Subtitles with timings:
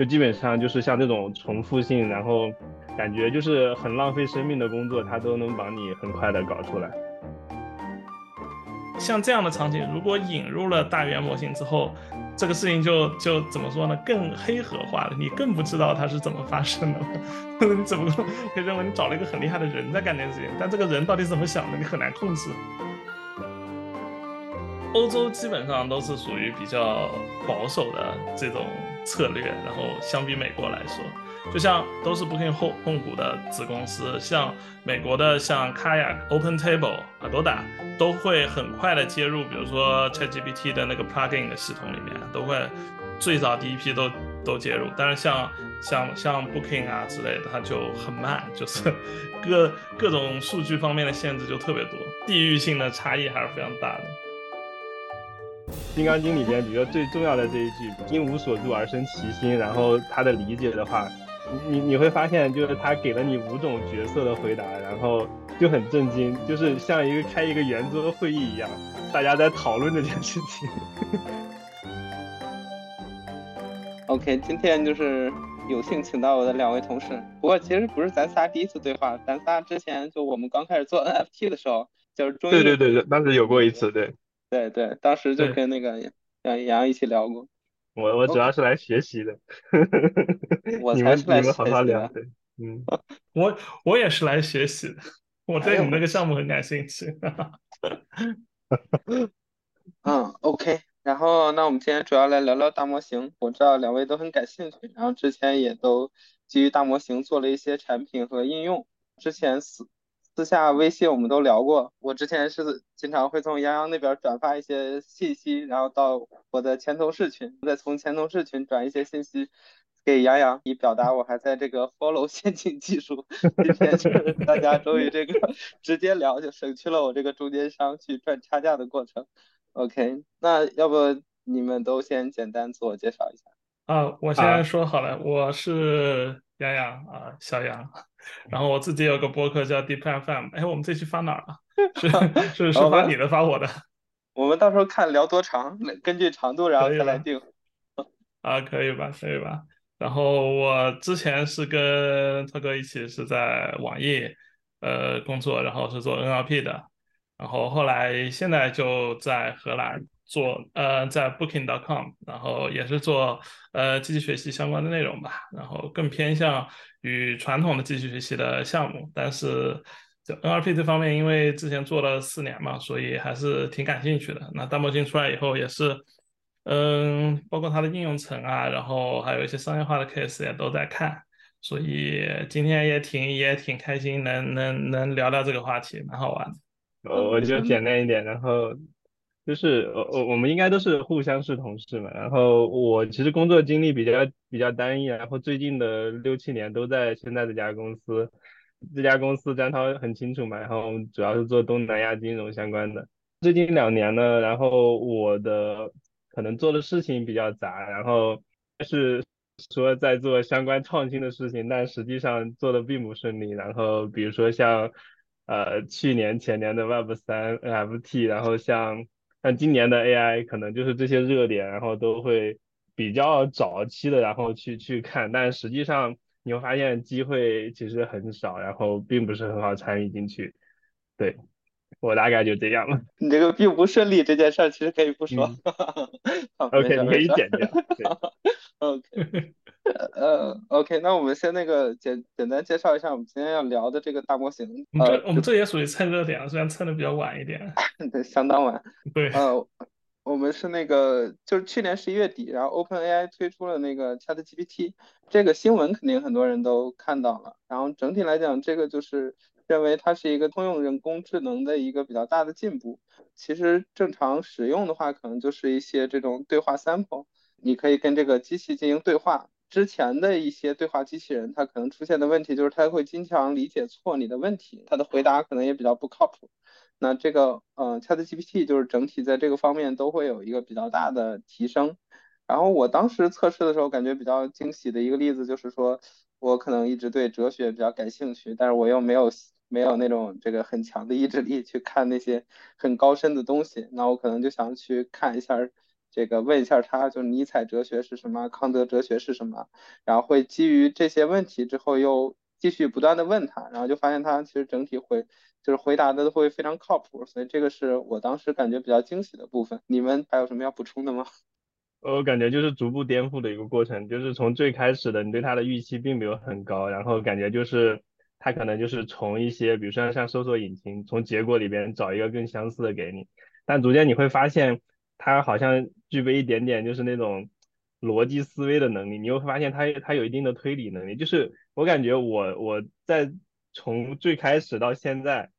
[0.00, 2.50] 就基本上就是像这种重复性，然后
[2.96, 6.90] 感觉就是很浪费生命的工作，它都能帮你很快的搞出来。
[8.98, 11.94] 像这样的场景，如果引入了大语言模型之后，
[12.34, 13.94] 这个事情就就怎么说呢？
[14.06, 16.98] 更黑盒化了，你更不知道它是怎么发生的。
[17.76, 18.10] 你怎么
[18.54, 20.48] 可以认为你找了一个很厉害的人在干这件事情？
[20.58, 22.48] 但这个人到底怎么想的，你很难控制。
[24.94, 27.10] 欧洲基本上都是属于比较
[27.46, 28.64] 保守的这种
[29.04, 31.04] 策略，然后相比美国来说。
[31.52, 37.60] 就像都是 Booking 控控股的子公司，像美国的像 Kayak、OpenTable、Agoda
[37.98, 42.60] 都会很快的接入，比如说 ChatGPT 的那个 plugin 的系统里面，都会
[43.18, 44.10] 最早第一批都
[44.44, 44.88] 都接入。
[44.96, 48.92] 但是像像像 Booking 啊之类的，它就很慢， 就是
[49.42, 54.04] 各各种数据方面的限制就特别多，地域性的差异还是非常大的。
[55.94, 61.08] 《金刚经》里边，比如说最重要的这一句“因无所住而生其心”，然后他的理解的话。
[61.68, 65.26] 你你会发现，就是他给了你五种角色的回答，然后
[65.58, 68.70] 就很震惊，就是像一个开一个圆桌会议一样，
[69.12, 70.68] 大家在讨论这件事情。
[74.06, 75.32] OK，今天就是
[75.68, 84.14] 有幸请到我的两位同事，不过其实不是咱仨第一次对话，咱仨之前就我们刚开始做 NFT 的时候，就是中对对对对，当时有过一次，对
[84.50, 85.98] 对对，当时就跟那个
[86.42, 87.46] 杨杨一起聊过。
[87.94, 89.38] 我我主要是来学习的，
[90.94, 92.22] 你们你们好好聊，对，
[92.58, 92.84] 嗯，
[93.34, 94.96] 我我也是来学习的，
[95.46, 97.06] 我对你们那个项目很感兴趣。
[100.02, 106.12] 嗯，OK，然后那我们今天主要来聊聊大模型，我知道两位都很感兴趣，然后之前也都
[106.46, 108.86] 基于大模型做了一些产品和应用，
[109.18, 109.88] 之前私
[110.36, 119.50] 私下微信我们都聊过，我之前是经常会从杨洋那边转发一些信息，然后到我的前同事群，再从前同事群转一些信息
[120.02, 123.26] 给杨洋，以表达我还在这个 follow 先进技术。
[123.62, 129.26] 今天就是大家终于这个直接聊，就省去了我这个中间商去赚差价的过程。
[129.72, 133.44] OK，那要不你们都先简单自我介绍一下。
[133.86, 137.90] 啊，我先说好了，我是杨洋啊，小杨。
[138.48, 141.56] 然后我自己有个博客叫 Deep FM，哎，我们这期发哪儿了？
[141.96, 142.08] 是
[142.54, 143.66] 是是发你的发我的？
[144.34, 147.40] 我们到时候看聊多长，根据长度然后再来定。
[148.42, 149.62] 啊，可以吧，可以吧。
[149.98, 154.22] 然后我之前是跟涛哥一起是在网易
[154.80, 156.84] 呃工作，然后是做 NLP 的，
[157.36, 160.02] 然后后来现在就在荷兰。
[160.30, 163.40] 做呃，在 Booking.com，然后也是做
[163.72, 166.64] 呃机器学习相关的内容吧，然后更偏向
[167.00, 169.82] 于传统的机器学习的项目，但是
[170.24, 174.40] 就 NLP 这方面，因为之前做了四年嘛，所以还是挺感兴趣的。
[174.54, 175.98] 那大模型出来以后，也是
[176.62, 181.20] 嗯，包括它的应用层啊，然后还有一些商业化的 case 也都在看，
[181.60, 187.10] 所以今天也挺也挺开心，能能能聊聊这个话题，蛮好玩的。
[187.12, 188.72] 我我就简单一点，然后。
[189.50, 194.12] 就是我我我们应该都是互相是同事嘛，然后我其实工作经历比较
[194.48, 198.30] 比较单一，然后最近的六七年都在现在这家公司，
[198.94, 203.08] 这家公司张涛很清楚嘛，然后主要是做东南亚金融相关的。
[203.40, 205.90] 最近两年呢，然后我的
[206.28, 208.40] 可能做的事情比较杂，然后
[208.84, 209.20] 是
[209.74, 213.50] 说在做相关创新的事情，但实际上做的并不顺利。
[213.50, 214.92] 然后比如说像
[215.46, 219.06] 呃去年前年的 Web 三 FT，然后像
[219.40, 222.58] 但今年的 AI 可能就是这些热点，然后都会
[222.94, 230.54] 比较早期的，然后去去看，但实际上你会发现机会其实很少，然后并不是很好参与进去。
[231.16, 231.36] 对
[232.00, 233.00] 我大概就这样了。
[233.18, 235.54] 你这个并不顺利这件事儿，其实可以不说。
[236.56, 237.68] OK，你可以剪掉。
[238.78, 239.54] OK。
[240.14, 244.86] 呃，OK，那我们先那个简简单介绍一下我们今天要聊的这个大模型。
[244.98, 247.72] 呃，我们这也属于蹭热点，虽然蹭的比较晚一点。
[248.12, 248.82] 对，相当晚。
[249.12, 249.30] 对。
[249.30, 249.66] 呃，
[250.22, 254.92] 我们是那个，就是去年十一月底，然后 OpenAI 推出了那个 ChatGPT，
[255.28, 257.56] 这个新闻肯定很多人都看到了。
[257.66, 259.34] 然后整体来讲，这个就是
[259.70, 262.98] 认为它是一个通用人工智能的一个比较大的进步。
[263.36, 267.26] 其实正常使用的话，可能就是一些这种对话 sample，
[267.56, 269.48] 你可以跟这个机器进行对话。
[269.68, 276.50] 之前的一些对话机器人，它可能出现的问题就是它会经常理解错你的问题，它的回答可能也比较不靠谱。
[276.98, 281.96] 那这个，呃，ChatGPT 就是整体在这个方面都会有一个比较大的提升。
[282.48, 286.00] 然后我当时测试的时候，感觉比较惊喜的一个例子就是说，
[286.40, 289.30] 我可能一直对哲学比较感兴趣，但是我又没有
[289.70, 292.44] 没有那种这个很强的意志力去看那些
[292.76, 295.56] 很高深的东西，那我可能就想去看一下。
[296.12, 299.68] 这个问一下他，就尼采哲学是什么，康德哲学是什么，
[300.04, 305.22] 然后会基于这些问题之后又继续不断的问他，然后就发现他其实整体回
[305.62, 309.82] 就是回答的都会非常靠谱，所以这个是我当时感觉比较惊喜的部分。
[309.86, 311.24] 你们还有什么要补充的吗？
[312.02, 318.02] 我感觉就是逐步颠覆的一个过程，就是从最开始的你对他的预期并没有很高，然后感觉就是
[318.40, 323.28] 他可能就是从一些比如说像搜索引擎，从结果里边找一个更相似的给你，
[323.64, 324.80] 但逐渐你会发现
[325.18, 327.48] 他好像具备一点点就是那种
[328.00, 333.30] 逻辑思维的能力，你会发现他他有一定的推理能力，就是我感觉我我在
[333.74, 335.50] 从最开始到现在，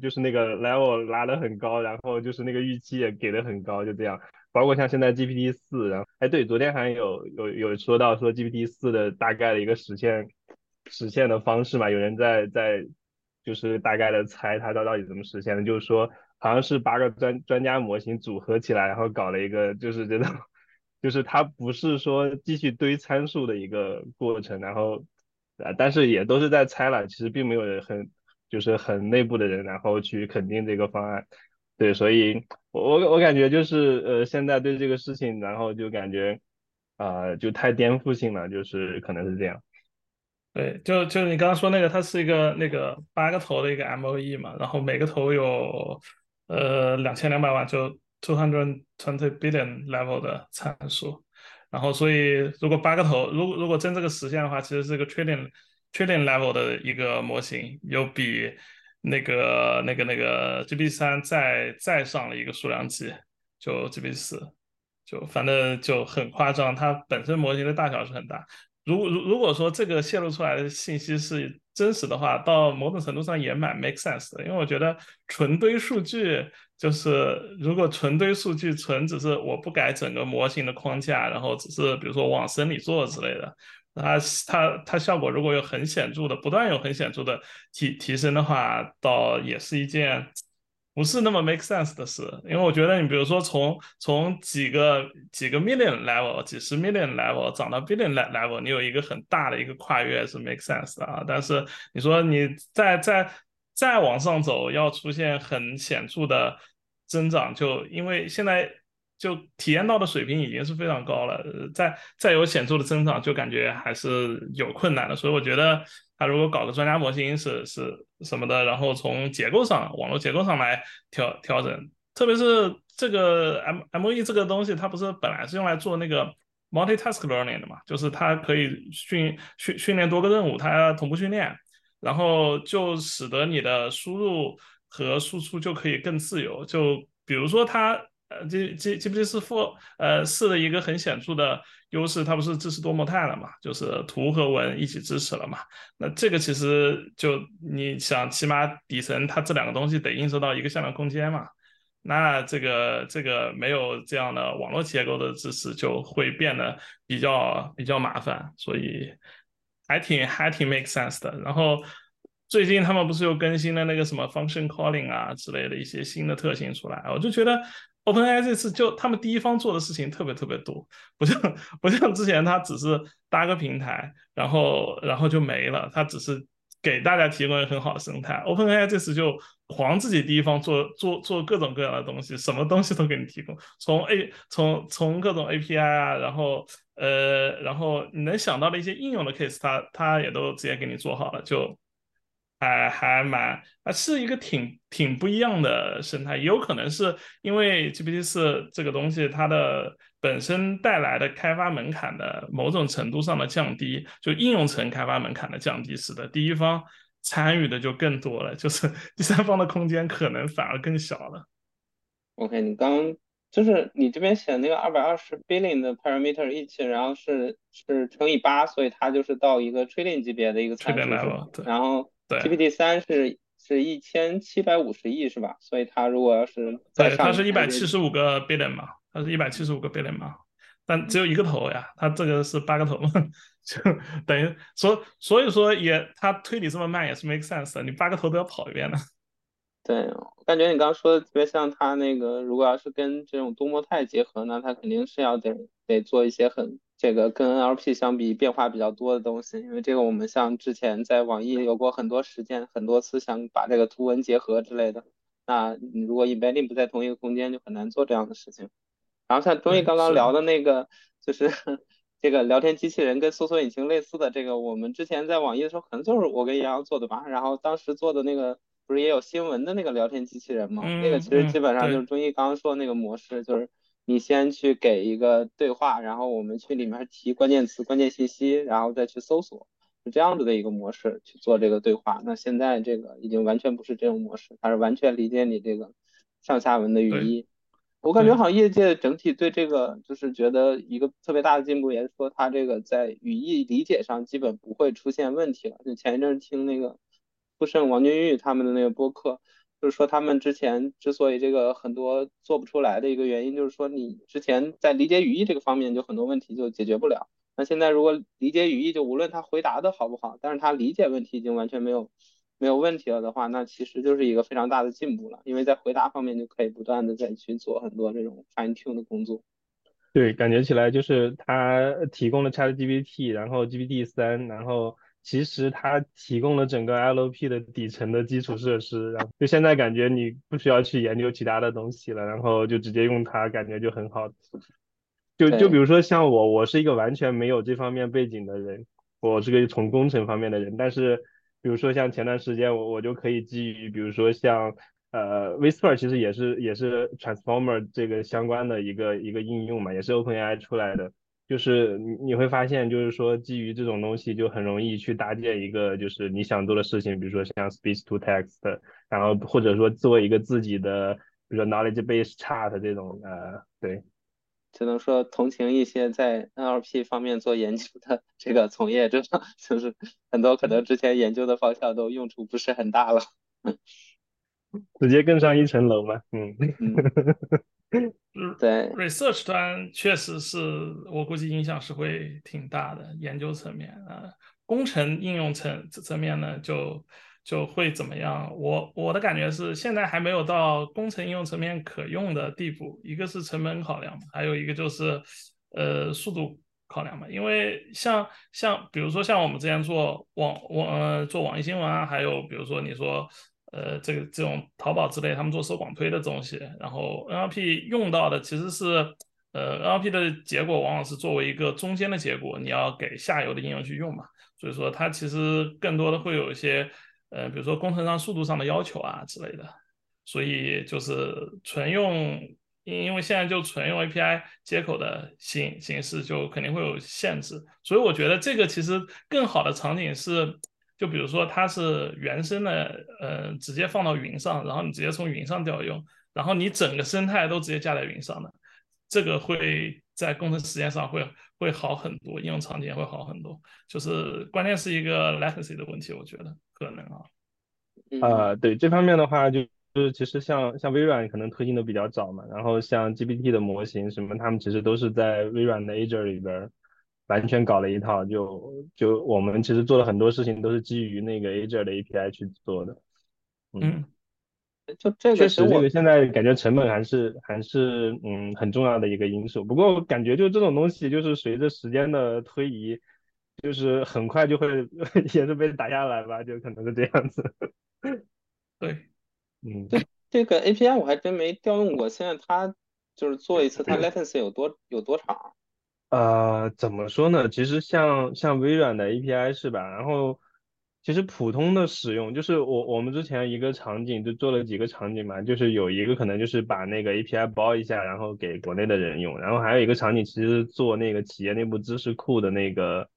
[0.00, 4.18] 就是那个 level 拉得很高，然后就是那个预期也给的很高，就这样。
[4.52, 10.26] 包括像现在 GPT 四，然后哎对，昨天还有有有说到说 GPT 四的大概的一个实现
[10.90, 12.84] 实现的方式嘛，有人在在
[13.42, 20.26] 就是大概的猜它到到底怎么实现的，就是说好像是八个专专家模型组合起来，然后搞了一个就是这种，
[21.00, 25.04] 就是它不是说继续堆参数的一个过程，然后
[25.56, 28.10] 啊但是也都是在猜了，其实并没有很
[28.48, 31.26] 就是很内部的人然后去肯定这个方案。
[31.78, 36.38] 对，所以我我我感觉就是呃，现在对这个事情，然后就感觉
[36.98, 39.62] 啊，就太颠覆性了，就是可能是这样。
[40.52, 46.00] 对，就就你刚刚说那个，它是一个那个八个头的一个 M O E 嘛，然后每个头有
[46.48, 47.88] 呃两千两百万，就
[48.20, 51.24] two hundred twenty billion level 的参数，
[51.70, 55.48] 然后所以如果八个头，如果如果真这个实现的话，其实是一个 trillion
[55.92, 58.52] trillion level 的一个模型，有比。
[59.02, 63.10] 那个、那个、那个 GPT 三再再上了一个数量级，
[63.58, 64.38] 就 GPT 四，
[65.06, 66.76] 就反正就很夸张。
[66.76, 68.44] 它本身模型的大小是很大。
[68.84, 74.44] 如果如如果说这个泄露出来的信息是真实的话，到某种程度上也蛮 make sense 的。
[74.44, 74.96] 因为我觉得
[75.28, 76.44] 纯堆数据
[76.78, 83.54] 就是，如果纯堆数据，纯只是我不改整个模型的框架，然后只是比如说往深里做之类的。
[83.94, 87.38] 它它它效果如果有很显著的，不断有很显著的
[87.72, 90.26] 提提升的话，倒也是一件
[91.00, 92.22] 不是那么 make sense 的事。
[92.44, 101.24] 因为我觉得你比如说从从几个几个 million level，几十 million level 涨到 billion level，你有一个很大的一个跨越是 make sense 的啊。
[101.26, 101.64] 但是
[101.94, 103.30] 你说你再再
[103.72, 106.54] 再往上走，要出现很显著的
[107.06, 108.70] 增长，就因为现在。
[109.20, 111.44] 就体验到的水平已经是非常高了，
[111.74, 115.14] 再再有显著的增长，就感觉还是有困难的。
[115.14, 115.84] 所以我觉得，
[116.16, 126.24] 他如果搞个专家模型是是什么的，然后从结构上、网络结构上来调调整，特别是这个 M M E 这个东西，它不是本来是用来做那个
[126.70, 131.54] multi-task learning 的嘛，就是它可以训训训练多个任务，它同步训练，
[132.00, 134.58] 然后就使得你的输入
[134.88, 136.64] 和输出就可以更自由。
[136.64, 136.96] 就
[137.26, 138.00] 比如说它。
[138.30, 141.60] 呃，G G G P T 四 Four 呃四的一个很显著的
[141.90, 143.50] 优势，它不是支持多模态了嘛？
[143.60, 145.58] 就是图和文一起支持了嘛？
[145.98, 151.44] 那这个其实就你想，起码底层它这两个东西得映射到一个向量空间嘛？
[152.02, 156.78] 那这个这个没有这样的网络结构的支持，就会变得
[157.08, 159.12] 比较比较麻烦，所以
[159.88, 161.36] 还挺还挺 make sense 的。
[161.40, 161.82] 然后
[162.48, 167.60] 最近他们不是又更新了那个什么 function calling 啊之类的一些新的特性出来，我就觉得。
[168.04, 170.86] OpenAI 这次就他们第一方做的事情特别特别多，
[171.18, 176.44] 不像不像之前他只是搭个平台，然后然后就没了，他只是
[176.82, 178.42] 给大家提供一个很好的生态。
[178.46, 191.78] OpenAI 这次就狂自己第一方做做做各种各样的东西，什么东西都给你提供，从 A 从从各种 API 啊，然后呃然后你能想到的一些应用的 case，它它也都直接给你做好了，就。
[192.60, 206.84] 还还蛮啊，是一个挺挺不一样的生态，也有可能是因为 GPT 四这个东西它的本身带来的开发门槛的某种程度上的降低，就应用层开发门槛的降低，使得第一方
[207.22, 208.86] 参与的就更多了，就是
[209.16, 211.46] 第三方的空间可能反而更小了。
[212.34, 213.16] OK，你刚
[213.50, 222.12] 就是你这边写那个二百二十 billion 的 parameter 一起，然后是是乘以八，所以它就是到一个 trillion 级别的一个参数，然后。
[222.38, 225.56] GPT 三是是一千七百五十亿是吧？
[225.60, 230.34] 所以它如果要是对，它是一百七十五个 billion 嘛，它是一百七十五个 billion 嘛，
[230.86, 233.10] 但只有一个头呀，它这个是八个头嘛，
[233.64, 233.80] 就
[234.26, 238.96] 等于所所以说也它推理这么慢也是 make sense 的，你八个头都要跑一遍呢。
[239.82, 245.56] 对，我感觉你刚刚说的特别像它那个，如果要是跟这种多模态结合呢，它肯定是要得
[245.86, 246.78] 得做一些很。
[247.00, 255.02] 这个跟 NLP 相比变化比较多的东西，因为这个我们像之前在网易有过很多实践，很多次想把这个图文结合之类的。
[255.46, 258.68] 那你如果 embedding 不在同一个空间，就很难做这样的事情。
[259.28, 260.90] 然后像钟毅刚刚聊的那个，
[261.22, 261.48] 就是
[262.20, 267.24] 这个聊天机器人跟搜索引擎类似的这个，我们之前在网易的时候，可能就是我跟杨洋做的吧。
[267.26, 270.82] 然后当时做的那个不是也有新闻的那个聊天机器人吗？
[271.00, 273.70] 那个其实基本上就是中医刚刚说的那个模式，就是
[274.10, 279.68] 你先去给一个对话，然后我们去里面提关键词、关键信息，然后再去搜索，
[280.04, 282.20] 是这样子的一个模式去做这个对话。
[282.24, 285.92] 那现在这个已经完全不是这种模式，它是完全理解你这个
[286.42, 287.46] 上下文的语义。
[288.00, 295.76] 我感觉好像业界整体对这个就是觉得一个特别大的进步，也是说它这个在语义理解上基本不会出现问题了。
[295.84, 296.98] 就前一阵听那个
[297.60, 299.40] 富盛王俊玉他们的那个播客，
[299.80, 307.28] 就是说他们之前之所以这个很多做不出来的一个原因，就是说你之前在理解语义这个方面就很多问题就解决不了。
[307.56, 312.10] 那现在如果理解语义，就无论他回答的好不好，但是他理解问题已经完全没有。
[312.62, 319.42] 没有问题了的话，那其实就是一个非常大的进步了，因为在回答方面就可以不断的再去做很多这种 fine tune 的工作。
[320.12, 334.28] 对，感觉起来就是他提供了 ChatGPT，然后 GPT 三，然后其实它提供了整个 LP 的底层的基础设施，然后就现在感觉你不需要去研究其他的东西了，然后就直接用它，感觉就很好。
[335.36, 338.86] 就就比如说像我，我是一个完全没有这方面背景的人，
[339.20, 341.22] 我是个从工程方面的人，但是。
[341.62, 344.74] 比如说像前段时间我我就可以基于比如说像
[345.10, 351.12] 呃 Whisper 其实也是也是 Transformer 这个相关的一个一个应用嘛，也是 OpenAI 出来的，
[351.50, 358.78] 就是你你会发现就是说基于这种东西就很容易去搭建一个就是你想做的事情，比如说像 Speech to Text，
[359.08, 361.14] 然后或者说做一个自己的
[361.48, 364.04] 比如说 Knowledge Base Chart 这种呃对。
[364.72, 369.20] 只能说同情一些在 NLP 方面做研究的这个从业者，
[369.58, 369.96] 就是
[370.30, 373.20] 很多可能之前研究的方向都用处不是很大了，
[375.00, 376.22] 直接更上一层楼嘛。
[376.30, 376.94] 嗯嗯，
[378.58, 380.58] 对，research 端确实是
[381.10, 384.24] 我估计影响是会挺大的，研究层面啊，
[384.64, 387.04] 工程应用层层面呢就。
[387.42, 388.54] 就会怎么样？
[388.54, 393.00] 我我的感觉是，现在还没有到工程应用层面可用的地步。
[393.02, 395.20] 一个是成本考量，还有一个就是
[395.70, 397.26] 呃速度考量嘛。
[397.30, 403.26] 因为像像比如说像我们之前做网网做网易新闻啊，还有比如说你说
[403.72, 408.86] 呃这个这种淘宝之类，他们做搜广推的东西，然后 NLP 用到的其实是
[409.52, 414.24] 呃 NLP 的结果往往是作为一个中间的结果，你要给下游的应用去用嘛。
[414.58, 416.90] 所以说它其实更多的会有一些。
[417.32, 419.64] 呃，比如说工程上速度上的要求啊之类的，
[420.24, 422.40] 所以就是纯用，
[422.82, 427.54] 因因为现在就纯用 API 接口的形形式，就肯定会有限制。
[427.84, 430.58] 所以我觉得这个其实更好的场景是，
[431.00, 436.04] 就比如说它是原生的，呃，直接放到云上，然后你直接从云上调用，
[436.34, 438.52] 然后你整个生态都直接架在云上的，
[439.08, 441.26] 这个会在工程时间上会
[441.58, 443.58] 会好很多，应用场景会好很多。
[443.88, 446.54] 就是关键是一个 latency 的问题，我觉得。
[446.74, 447.20] 可能啊，
[448.20, 456.70] 呃，对这方面的话，就是其实像像微软可能推进的比较早嘛，然后像 GPT 的模型什么，他们其实都是在微软的 Azure 里边
[457.30, 463.00] 完全搞了一套，就就我们其实做了很多事情都是基于那个 Azure 的 API 去做的。
[463.72, 464.04] 嗯，
[464.98, 469.64] 就这个确实，这个现在感觉成本还是还是嗯很重要的一个因素。
[469.64, 473.00] 不过感觉就这种东西，就是随着时间的推移。
[473.62, 474.88] 就是很快就会
[475.34, 477.42] 也是被打下来吧，就可能是这样子。
[478.78, 479.10] 对，
[479.60, 479.98] 嗯，这
[480.30, 482.08] 这个 API 我还真没调用过。
[482.08, 482.74] 现在它
[483.16, 485.52] 就是做一次，它 latency 有多有多长？
[486.10, 487.48] 呃，怎么说呢？
[487.48, 489.88] 其实像像微软的 API 是吧？
[489.88, 490.38] 然后
[491.02, 503.08] 其实普通的使用，就是我我们之前一个场景就做了几个场景嘛，就是有一个可能就是把那个 API 包一下，然后给国内的人用，然后还有一个场景其实做那个企业内部知识库的那个。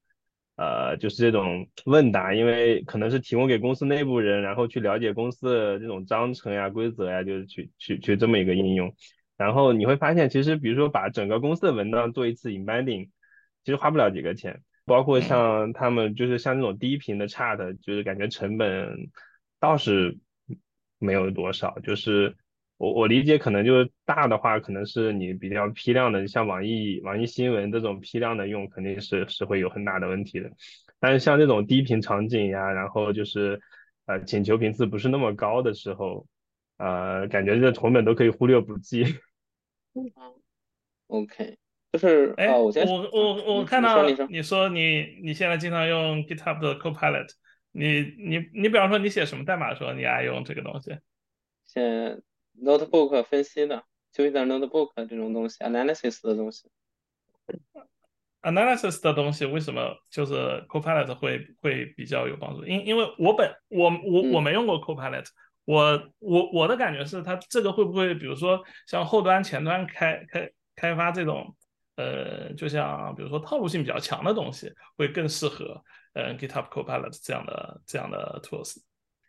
[0.56, 8.94] 呃，就是这种问答，因为可能是提供给公司内部人，然后去了解公司的这种章程呀、规则呀，就是去去去这么一个应用。
[9.44, 13.10] 然后你会发现，其实比如说把整个公司的文档做一次 embedding，
[13.64, 14.62] 其实花不了几个钱。
[14.86, 19.10] 包括像他们就是像这种低频的 chat，就是感觉成本
[19.60, 20.18] 倒是
[21.00, 22.36] 没有多少，就是。
[22.78, 30.52] 我我理解可能就是大的话，可能是你比较批量的，像网易网易新闻这种批量的用，肯定是是会有很大的问题的。
[31.00, 33.62] 但是像这种低频场景呀，然后就是
[34.06, 36.28] 呃请求频次不是那么高的时候，
[36.78, 39.06] 呃感觉这成本都可以忽略不计。
[39.94, 40.12] 嗯
[41.08, 41.58] ，OK，
[41.92, 47.30] 就是哎，我我我我看到你说你你现在经常用 GitHub 的 Copilot，
[47.72, 50.98] 你你你比方说你写什么代码的时候，你爱用这个东西？
[51.66, 52.20] 写。
[52.56, 53.84] notebook 分析的
[54.14, 56.70] ，Jupyter Notebook 这种东西，analysis 的东西。
[58.44, 60.36] analysis 的东西为什么就是
[60.70, 62.64] Copilot 会会比较有帮助？
[62.64, 65.26] 因因为我本我我我没用过 Copilot，
[65.66, 71.56] 我我我的感觉是它这个会不会比如说像后端前端开开开发这种
[71.96, 78.78] 呃，就像比如说套路性比较强的东西，会更适合呃 GitHub Copilot 这样的这样的 tools。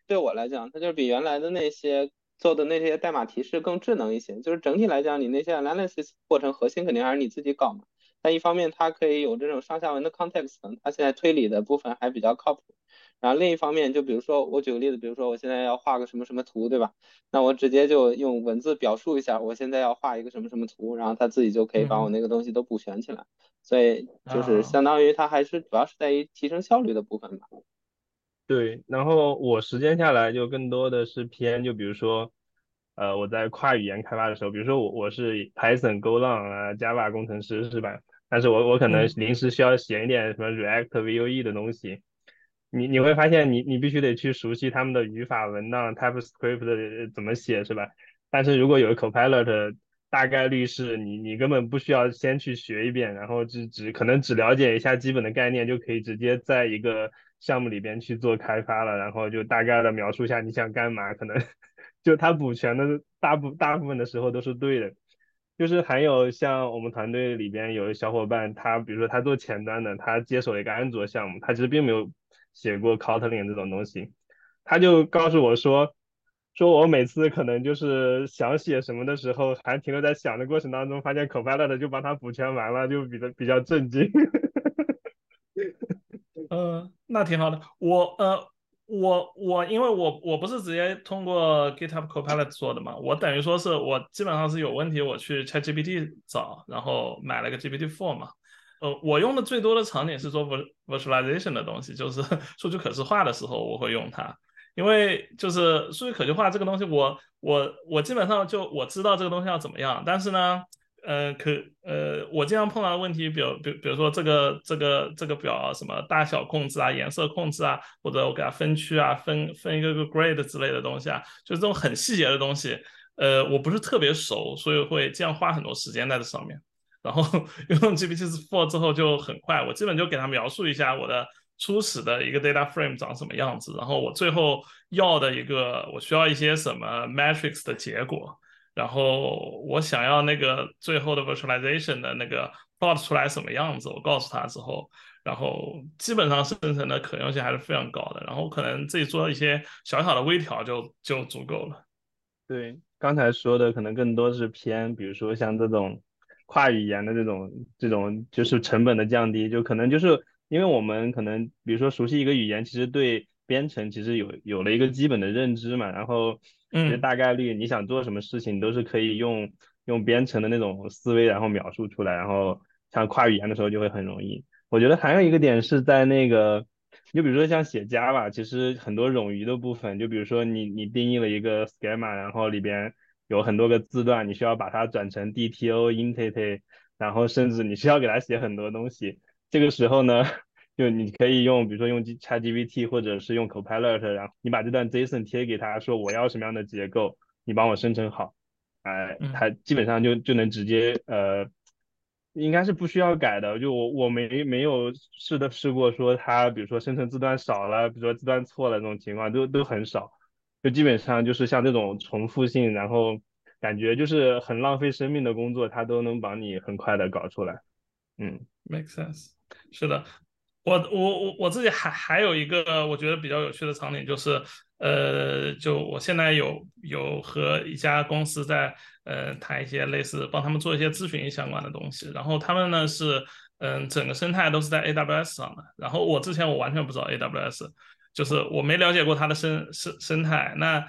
[0.06, 4.40] 对我来讲，它就是比原来的那些做的那些代码提示更智能一些。
[4.40, 7.84] 就是整体来讲，你那些 analysis 过程核心肯定还是你自己搞嘛。
[8.22, 12.62] 但一方面，它可以有这种上下文的 context，它现在推理的部分还比较靠谱。
[13.24, 16.92] 然后另一方面，就比如说我举个例子，比如说我现在要画个什么什么图，对吧？
[17.30, 23.24] 那我直接就用文字表述一下，我现在要画一个什么什么图，然后它自己就可以把我那个东西都补全起来。
[23.62, 27.46] 所以就是相当于它还是主要是在于提升效率的部分吧。
[28.46, 32.30] 对，然后我实践下来就更多的是偏，就比如说。
[32.96, 37.98] 呃，我在跨语言开发的时候，比如说我我是 Python、GoLang 啊、Java 工程师是吧？
[38.28, 42.02] 但是我我可能临时需要写一点什么 React、Vue 的东西，
[42.74, 47.88] 你你会发现你你必须得去熟悉他们的语法、文档、TypeScript 怎么写是吧？
[48.30, 49.76] 但是如果有 Copilot，
[50.10, 61.36] 大概率是你你根本不需要先去学一遍，然后只只可能只了解一下基本的概念就可以直接在一个项目里边去做开发了，然后就大概的描述一下你想干嘛，可能。
[62.04, 64.92] 就他补全的大部大部分的时候都是对的，
[65.56, 72.10] 就是还有像我们团队里边有小伙伴，他比如说他做前端的，他接手了一个安卓项目，他其实并没有
[72.54, 74.12] 写过 Kotlin 这种东西，
[74.64, 75.94] 他就告诉我说，
[76.54, 84.10] 说我每次可能就是想写什么的时候，还停留在想的过程当中，发现 Copilot 就帮他补全完了，就比较比较震惊。
[86.48, 88.48] 嗯，那挺好的，我呃。
[88.86, 98.28] 我我因为我我不是直接通过 GitHub Copilot 做的嘛，我等于说是我基本上是有问题我去 ChatGPT 找，然后买了个 GPT-4 嘛。
[98.84, 100.46] 呃，我用的最多的场景是做
[100.86, 102.20] virtualization 的东西，就是
[102.60, 104.36] 数据可视化的时候我会用它，
[104.74, 110.62] 因为就是数据可视化这个东西，我我我基本上就我知道这个东西要怎么样，但是呢。
[111.06, 111.50] 呃，可
[111.82, 122.78] 呃，我经常碰到的问题，比如，比比如说这个这个这个表什么大小控制啊，颜色控制啊，或者我给它分区啊，分分一个个 grade 之类的东西啊，就是这种很细节的东西，
[123.16, 126.58] 呃，我不是特别熟，所以会这样花很多时间在这上面。
[127.04, 127.22] 然后
[127.68, 131.24] 用 GPT-4 之后就很快，我基本就给他描述一下我的
[131.58, 138.36] 初始的一个 data frame 长什么样子，然后我最后要的一个我需要一些什么 matrix 的结果。
[138.74, 144.90] 然后我想要那个最后的 virtualization 的那个 plot 出来什么样子，我告诉他之后，
[145.22, 148.24] 然后基本上生成的可用性还是非常高的。
[148.26, 151.84] 然后可能自己做一些小小的微调就就足够了。
[152.48, 156.02] 对，刚才说的可能更多是偏，比如说像这种
[156.46, 166.40] 跨语言的这种这种就是成本的降低，就可能就是因为我们可能比如说熟悉一个语言，其实对编程其实有有了一个基本的认知嘛，然后。
[166.76, 169.52] 其实大概率你想做什么事情都是可以用
[169.84, 174.44] 用编程的那种思维，然后描述出来，然后像跨语言的时候就会很容易。
[174.70, 176.66] 我觉得还有一个点是在那个，
[177.12, 182.92] 就比如说像写 Java，其实很多冗余的部分，就比如说你你定义了一个 schema，然后里边
[183.26, 186.60] 有很多个字段，你需要把它转成 DTO、Entity，
[186.98, 190.24] 然后甚至你需要给它写很多东西，这个时候呢。
[190.76, 198.34] 就你可以用，比如说用 ChatGPT 或者是用 Copilot，然后你把这段 JSON 贴给他说我要什么样的结构，你帮我生成好，
[198.82, 201.46] 哎，它基本上就就能直接呃，
[202.32, 203.60] 应该是不需要改的。
[203.60, 210.10] 就我我没没有试的试过说它，比如说生成字段少了，比如说字段错了这种情况都都很少，
[210.64, 213.20] 就基本上就是像这种重复性，然后
[213.60, 217.60] 感觉就是很浪费生命的工作，它都能帮你很快的搞出来。
[218.16, 219.32] 嗯，make sense，
[219.70, 220.02] 是的。
[220.64, 224.40] 我我我我自己还还有一个我觉得比较有趣的场景，就是
[224.78, 228.74] 呃，就我现在有有和一家公司在
[229.04, 233.22] 呃谈一些类似帮他们做一些咨询相关的东西，然后他们呢是
[233.58, 237.70] 嗯整个生态都是在 AWS 上的，然后我之前我完全不知道 AWS，
[238.14, 240.82] 就是我没了解过它的生生生态，那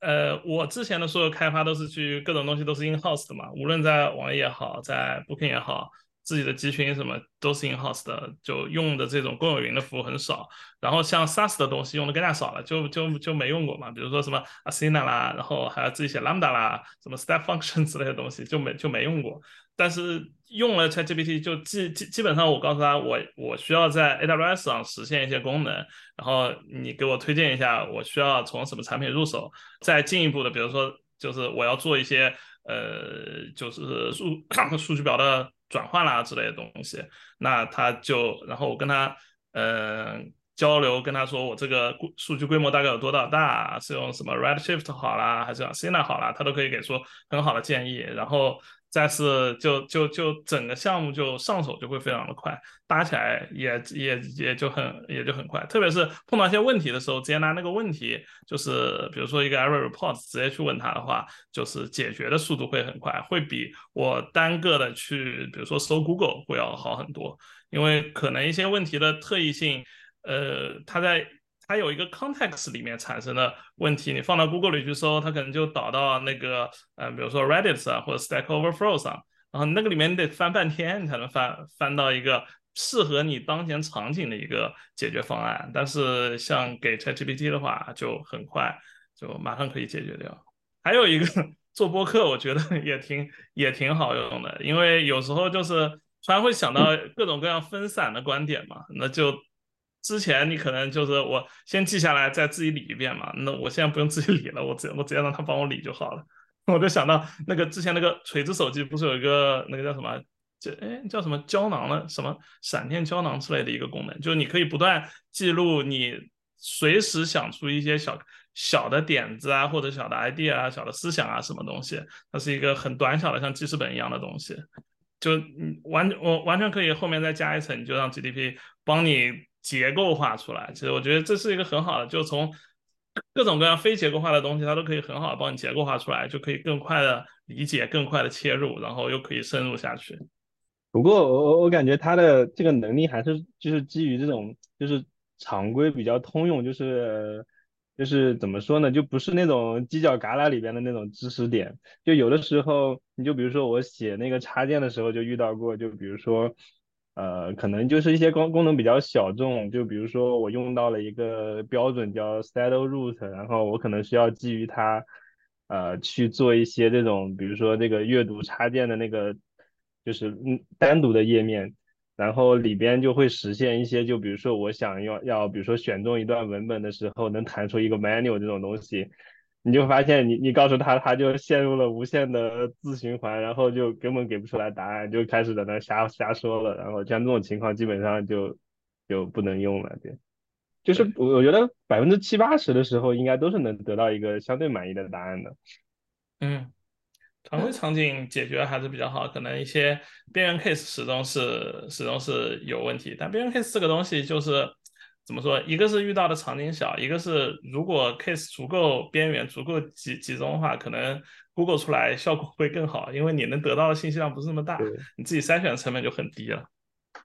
[0.00, 5.90] 呃我之前的所有开发都是去各种东西都是 in house 的嘛，无论在网页也好，在 Booking 也好。
[6.26, 10.48] 自己的集群什么都是 in house 的，就用的这种公有云的服务很少。
[10.80, 13.92] 然后像 SaaS 的东西用的更加少了，就就就没用过嘛。
[13.92, 19.40] 比如说什么 Athena 啦，然后还要自己写 Lambda 啦，什么 Step Function 之类的东西就没就没用过。
[19.76, 25.72] 但是用了 ChatGPT 就基基基本上我告诉他我我需要在 AWS 上实现一些功能，
[26.16, 29.48] 然后你给我推荐一下我需要从什么产品入手，
[29.80, 32.34] 再进一步的，比如说就是我要做一些。
[32.68, 34.44] 呃，就是数
[34.76, 37.02] 数据表的转换啦之类的东西。
[37.38, 39.16] 那他就，然后我跟他，
[39.52, 40.32] 嗯。
[40.56, 46.94] 交流跟他说，我这个数据规模大概有多大大，是用什么 Redshift 好啦，还是用 s i n a 好啦，他都可以给出
[47.28, 47.96] 很好的建议。
[47.98, 48.58] 然后
[48.90, 55.64] 再是就就就整个项目就上手就会非常的快，搭起来也也也就很也就很快。
[55.66, 67.38] 特别是碰到一些问题的时候，直接拿那个问题，就是比如说一个 error report，直接去问他的话，就是解决的速度会很快，会比我单个的去比如说搜 Google 会要好很多，
[67.70, 69.84] 因为可能一些问题的特异性。
[70.28, 71.24] 呃，它在
[71.68, 82.44] 它有一个 context 里面产生的问题，你放到 Google 里去搜，它可能就导到那个，呃，比如说 Reddit 啊或者 Stack Overflow 上，然后那个里面你得翻半天，你才能翻翻到一个
[82.76, 85.68] 适合你当前场景的一个解决方案。
[85.74, 88.78] 但是像给 ChatGPT 的话，就很快
[89.18, 90.44] 就马上可以解决掉。
[90.84, 91.26] 还有一个
[91.74, 95.88] 做播客，我觉得也挺也挺好用的，因为有时候就是
[96.24, 99.34] 突然会想到各种各样分散的观点嘛，那就。
[100.06, 103.32] 之前你可能就是我先记下来，再自己理一遍嘛。
[103.38, 106.24] 那我现在不用自己理了，我直我直接让他帮我理就好了。
[106.66, 110.16] 我就想到那个之前那个锤子手机不是有一个那个叫什么，
[110.60, 116.14] 叫哎叫什么胶囊的什么闪电胶囊之类的一个功能，就是你可以不断记录你
[116.56, 118.16] 随时想出一些小
[118.54, 124.54] 小的点子啊，或者小的 idea 啊，小的思想啊，什么东西，它是一个很短小的像记事本一样的东西，
[125.18, 125.42] 就
[125.82, 129.45] 完我完全可以后面再加一层，你就让 GDP 帮你。
[129.66, 132.54] 结构化出来，其实我觉得这是一个很好的，就从
[133.34, 140.16] 各种各样非结构化的东西，它都可以很好的帮你结构化出来，就可以更快的理解，更快的切入，然后又可以深入下去。
[140.92, 145.04] 不过我我感觉它的这个能力还是就是基于这种就是
[145.38, 147.44] 常规比较通用，就是
[147.98, 151.76] 就是怎么说呢，就不是那种犄角旮旯里边的那种知识点。
[152.04, 156.54] 就有的时候，你就比如说我写那个插件的时候就遇到过，就比如说。
[157.16, 165.02] 呃，可能就是一些功功能比较小众，就比如说我用到了一个标准叫 saddle root，然后我可能需要基于它，
[165.68, 169.34] 呃，去做一些这种，比如说这个阅读插件的那个，
[170.04, 171.72] 就是嗯单独的页面，
[172.16, 179.08] 然后里边就会实现一些，就比如说我想要要，比如说选中一段文本的时候，能弹出一个 menu 这种东西。
[179.66, 186.76] 你就发现，你你告诉他，他就陷入了无限的自循环，然后就根本给不出来答案，就开始在那瞎瞎说了。
[186.76, 188.56] 然后像这种情况，基本上就
[189.08, 189.96] 就不能用了。
[190.00, 190.16] 对，
[190.84, 195.56] 就是我我觉得百分之七八十的时候，应该都是能得到一个相对满意的答案的。
[196.38, 196.72] 嗯，
[197.42, 200.00] 常规场景解决还是比较好，可能一些
[200.32, 203.16] 边缘 case 始终是始终是有问题。
[203.18, 204.64] 但边缘 case 这个东西就是。
[205.26, 205.60] 怎么说？
[205.66, 211.20] 一个是遇到的场景小，一个是如果 case 足够边缘、足够集集中的话，可能
[211.52, 214.78] Google 出来效果会更好，因为你能得到的信息量不是那么大，
[215.16, 216.64] 你自己筛选的成本就很低了。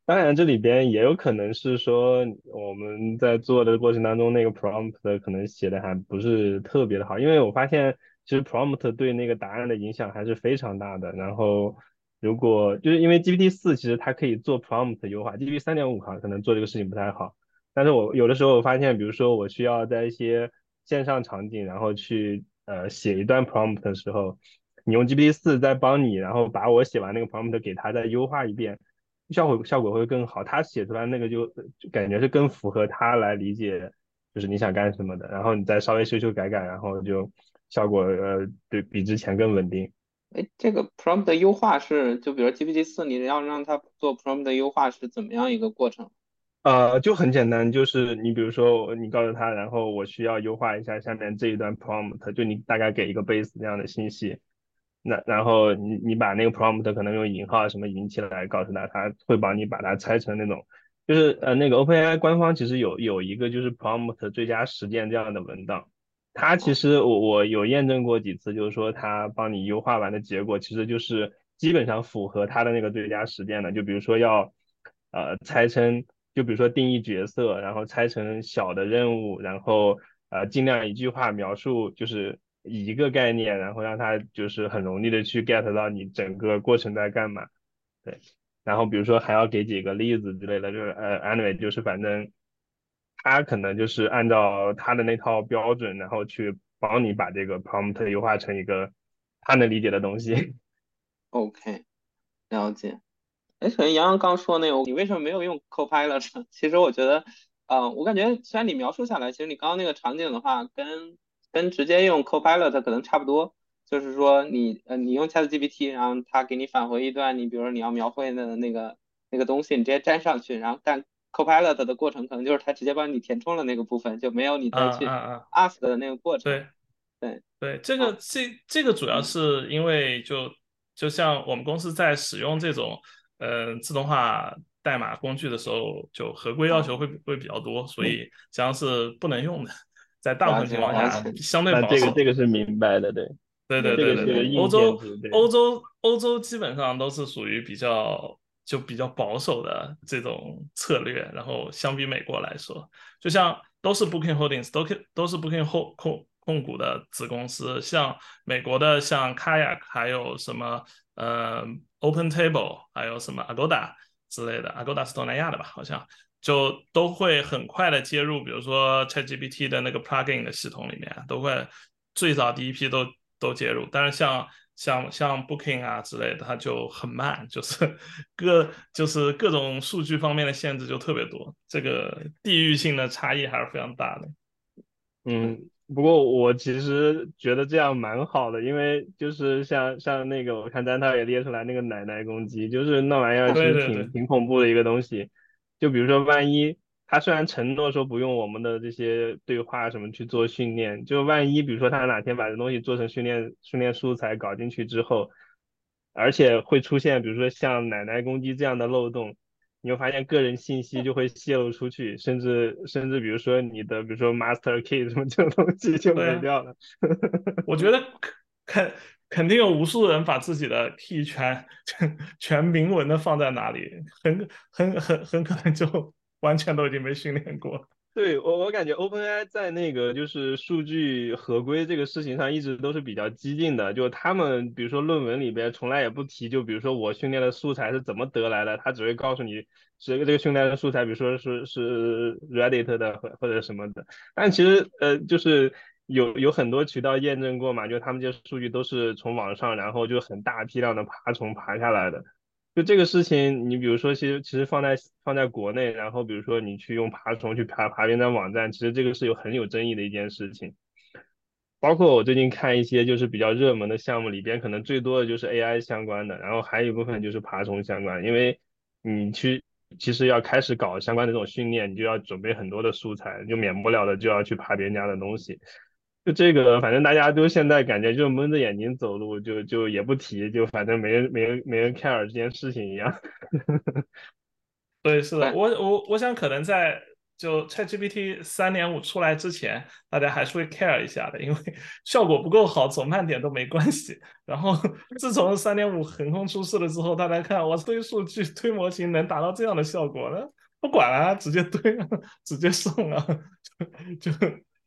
[0.05, 11.11] 当然，这里边也有可能是说我们在做的过程当中，那个 prompt 可能写的还不是特别的好，因为我发现其实 prompt 对那个答案的影响还是非常大的。
[11.11, 11.77] 然后
[12.19, 17.35] 如果就是因为 GPT 四其实它可以做 prompt 优化，GPT 三点五可能做这个事情不太好。
[17.73, 20.51] 但是我有的时候我发现，比如说我需要在一些
[20.86, 24.38] 线上场景，然后去呃写一段 prompt 的时候，
[24.84, 28.79] 你用 GPT 四在帮你，然后把我写完那个 prompt 给他再优化一遍，
[29.29, 30.43] 效果效果会更好。
[30.43, 31.47] 他写出来那个就
[31.79, 33.91] 就感觉是更符合他来理解，
[34.34, 35.27] 就是你想干什么的。
[35.29, 37.31] 然后你再稍微修修改改，然后就
[37.69, 39.91] 效果呃对比之前更稳定。
[40.36, 46.10] 哎，这个 prompt 的优化是就比如 GPT 四，你要让它做 prompt 的优化是怎么样一个过程？
[46.63, 54.38] 呃，就很简单，就是你比如说，你告诉他，然后我需要优化一下下面这一段 prompt，就你大概给一个 base 这样的信息，
[55.02, 60.63] 那然后你你把那个 prompt 可能用引号什么引起来告诉他，他会帮你把它拆成那种，
[61.08, 65.88] 就是呃那个 OpenAI 官方其实有有一个就是 prompt 最佳实践这样的文档，
[66.36, 74.54] 它其实我我有验证过几次，就是说它帮你优化完的结果其实就是基本上符合它的那个最佳实践的，就比如说要
[75.10, 76.06] 呃拆成。
[76.33, 87.47] 就比如说定义角色，然后拆成小的任务，然后呃尽量一句话描述，就是一个概念，然后让它就是很容易的去 get 到你整个过程在干嘛。
[88.03, 88.19] 对，
[88.63, 92.31] 然后比如说还要给几个例子之类的，就是呃 anyway 就是反正
[93.17, 98.91] 他可能就是按照他的那套标准，然后去帮你把这个 prompt 优化成一个
[99.41, 100.55] 他能理解的东西。
[101.31, 101.83] OK，
[102.49, 102.99] 了解。
[103.62, 106.45] 哎，首先杨洋刚说那个，你为什么没有用 Copilot？
[106.50, 107.24] 其实我觉得，
[107.67, 111.15] 呃，我感觉虽然你描述下来，其实你刚刚那个场景的话，跟
[111.52, 113.54] 跟直接用 Copilot 可能差不多，
[113.88, 118.97] 就是说你呃你用 ChatGPT，然后它给你返回一段你比如说你要描绘的那个
[119.30, 125.06] 那个东西，你直接粘上去，然后但 Copilot 的过程可能就是它直接帮你填充了那个部分，就没有你再去
[125.52, 126.52] ask 的那个过程。
[126.52, 126.65] 对
[127.19, 130.50] 对对，这个这这个主要是因为就
[130.95, 133.00] 就像我们公司在使用这种
[133.41, 139.71] 呃自动化代码工具的时候，就合规要求会会比较多，所以实际上是不能用的，
[140.21, 141.97] 在大部分情况下相对保守。
[141.97, 143.27] 这个这个是明白的，对。
[143.67, 145.01] 对对对对，欧洲
[145.32, 152.86] 欧洲欧洲基本上都是属于比较就比较保守的这种策略，然后相比美国来说，
[153.21, 160.84] 就像都是 Booking Holdings，都都是 Booking 控控控股的子公司，像美国的像 Kayak，还有什么
[161.21, 161.65] 呃
[161.99, 163.93] Open Table，还有什么 Agoda
[164.29, 165.63] 之类的，Agoda 是东南亚的吧？
[165.65, 166.05] 好像
[166.41, 171.67] 就都会很快的接入，比如说 ChatGPT 的那个 Plugin 的系统里面，都会
[172.15, 173.05] 最早第一批都。
[173.41, 177.97] 都接入，但是像像像 Booking 啊之类的，它就很慢，就是
[178.38, 184.27] 各就是各种数据方面的限制就特别多，这个地域性的差异还是非常大的。
[185.25, 185.60] 嗯，
[185.93, 195.30] 不过我其实觉得这样蛮好的，因为就是像像那个我看单套也列出来那个奶奶攻击，就是那玩意儿是挺挺恐怖的一个东西，
[195.80, 196.77] 就比如说万一。
[197.13, 205.30] 他虽然承诺说不用我们的这些对话什么去做训练，就万一比如说他哪天把这东西做成训练训练素材搞进去之后，
[206.13, 209.36] 而且会出现比如说像奶奶攻击这样的漏洞，
[209.81, 216.75] 你会发现个人信息就会泄露出去，甚至甚至比如说你的比如说 master key 什么这种东西就没掉了。
[217.67, 218.01] 我觉得
[218.65, 218.91] 肯
[219.29, 221.65] 肯定有无数人把自己的 key 全
[222.39, 223.91] 全明文的放在哪里，
[224.23, 226.13] 很很很很可能就。
[226.41, 227.87] 完全都已经没训练过。
[228.13, 233.93] 对我，我感觉 OpenAI 在那个就是数据合规这个事情上一直都是比较激进的。
[233.93, 239.65] 就他们比如说论文里边从来也不提，就比如说我训练的素材是怎么得来的，他只会告诉你
[239.97, 244.06] 这个这个训练的素材，比如说是是 Reddit 的或或者什么的。
[244.36, 245.74] 但其实呃就是
[246.06, 252.21] 有有很多渠道验证过嘛，就他们这些数据都是从网上然后就很大批量的爬虫爬下来的。
[252.73, 260.73] 就这个事情，你比如说，其实其实放在放在国内，然后比如说你去用爬虫去爬爬别人网站，其实这个是有很有争议的一件事情。
[261.81, 268.60] 包括我最近看一些就是比较热门的项目里边，可能最多的就是 AI 相关的，然后还有一部分就是爬虫相关，因为
[269.01, 269.63] 你去
[269.99, 275.60] 其实要开始搞相关的这种训练，你就要准备很多的素材，就免不了的就要去爬别人家的东西。
[276.23, 283.12] 就这个，反正大家都现在感觉就蒙着眼睛走路，就就也不提，就反正没人没人没人 care 这件事情一样。
[285.01, 287.01] 对，是的，我我我想可能在
[287.39, 291.55] 就 ChatGPT 三点五出来之前，大家还是会 care 一下的，因为
[292.05, 294.15] 效果不够好，走慢点都没关系。
[294.45, 294.75] 然后
[295.17, 300.45] 自从三点五横空出世了之后，大家看我推数据推模型能达到这样的效果呢，
[300.79, 301.97] 不管了，直接推，
[302.45, 303.25] 直接送了，
[304.21, 304.31] 就。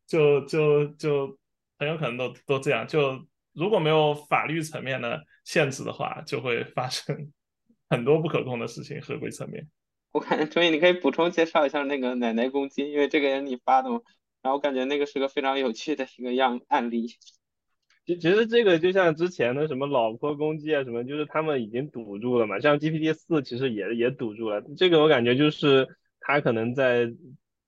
[0.06, 1.38] 就就就
[1.78, 7.32] 很有可能都都这样，就如果没有法律层面的限制的话，就会发生
[7.88, 9.00] 很多不可控的事情。
[9.00, 9.66] 合规层面，
[10.12, 14.00] 我感觉钟毅，你可以补充介绍一下那个奶奶攻击，因为这个也是你发的嘛。
[14.42, 17.06] 然后我感觉那个是个非常有趣的一个样案例。
[18.04, 22.60] 其其实这个就像之前的什么老婆攻击啊什么，就是他们已经堵住了嘛。
[22.60, 24.62] 像 GPT 四其实也也堵住了。
[24.76, 25.88] 这个我感觉就是
[26.20, 27.10] 他可能在。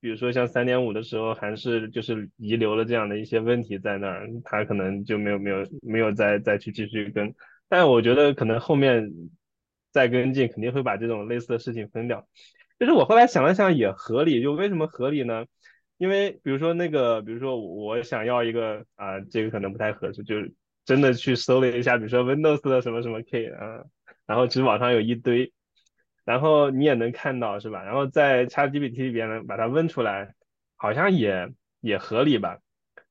[0.00, 7.34] 比如说像三点五的时候，还是就是遗留了这样的一些问题在那儿，他可能就没有没有没有再再去继续跟。
[7.68, 9.10] 但我觉得可能后面
[9.90, 12.28] 再跟进，肯定会把这种类似的事情分掉。
[12.78, 14.42] 就是我后来想了想，也合理。
[14.42, 15.46] 就为什么合理呢？
[15.96, 20.52] 因为比如说那个，比如说我想要一个啊，这个可能不太合适，就是
[20.84, 23.82] 真的去搜了一下，比如说 Windows 的什么什么 K 啊，
[24.26, 25.52] 然后其实网上有一堆。
[26.26, 27.84] 然后你也能看到是吧？
[27.84, 30.34] 然后在 ChatGPT 里边呢，把它问出来，
[30.76, 31.48] 好像也
[31.80, 32.58] 也合理吧。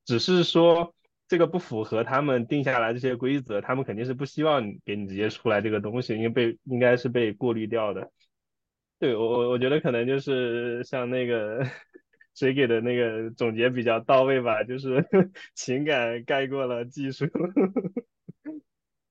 [0.04, 0.94] 只是说
[1.26, 8.12] 这个不符合他们定下来这些规则，他们肯定是不希望给你直接出来这个东西，因为被应该是被过滤掉的。
[8.98, 11.66] 对我我我觉得可能就是像那个
[12.34, 15.04] 谁给的那个总结比较到位吧，就是
[15.56, 17.26] 情感盖过了技术。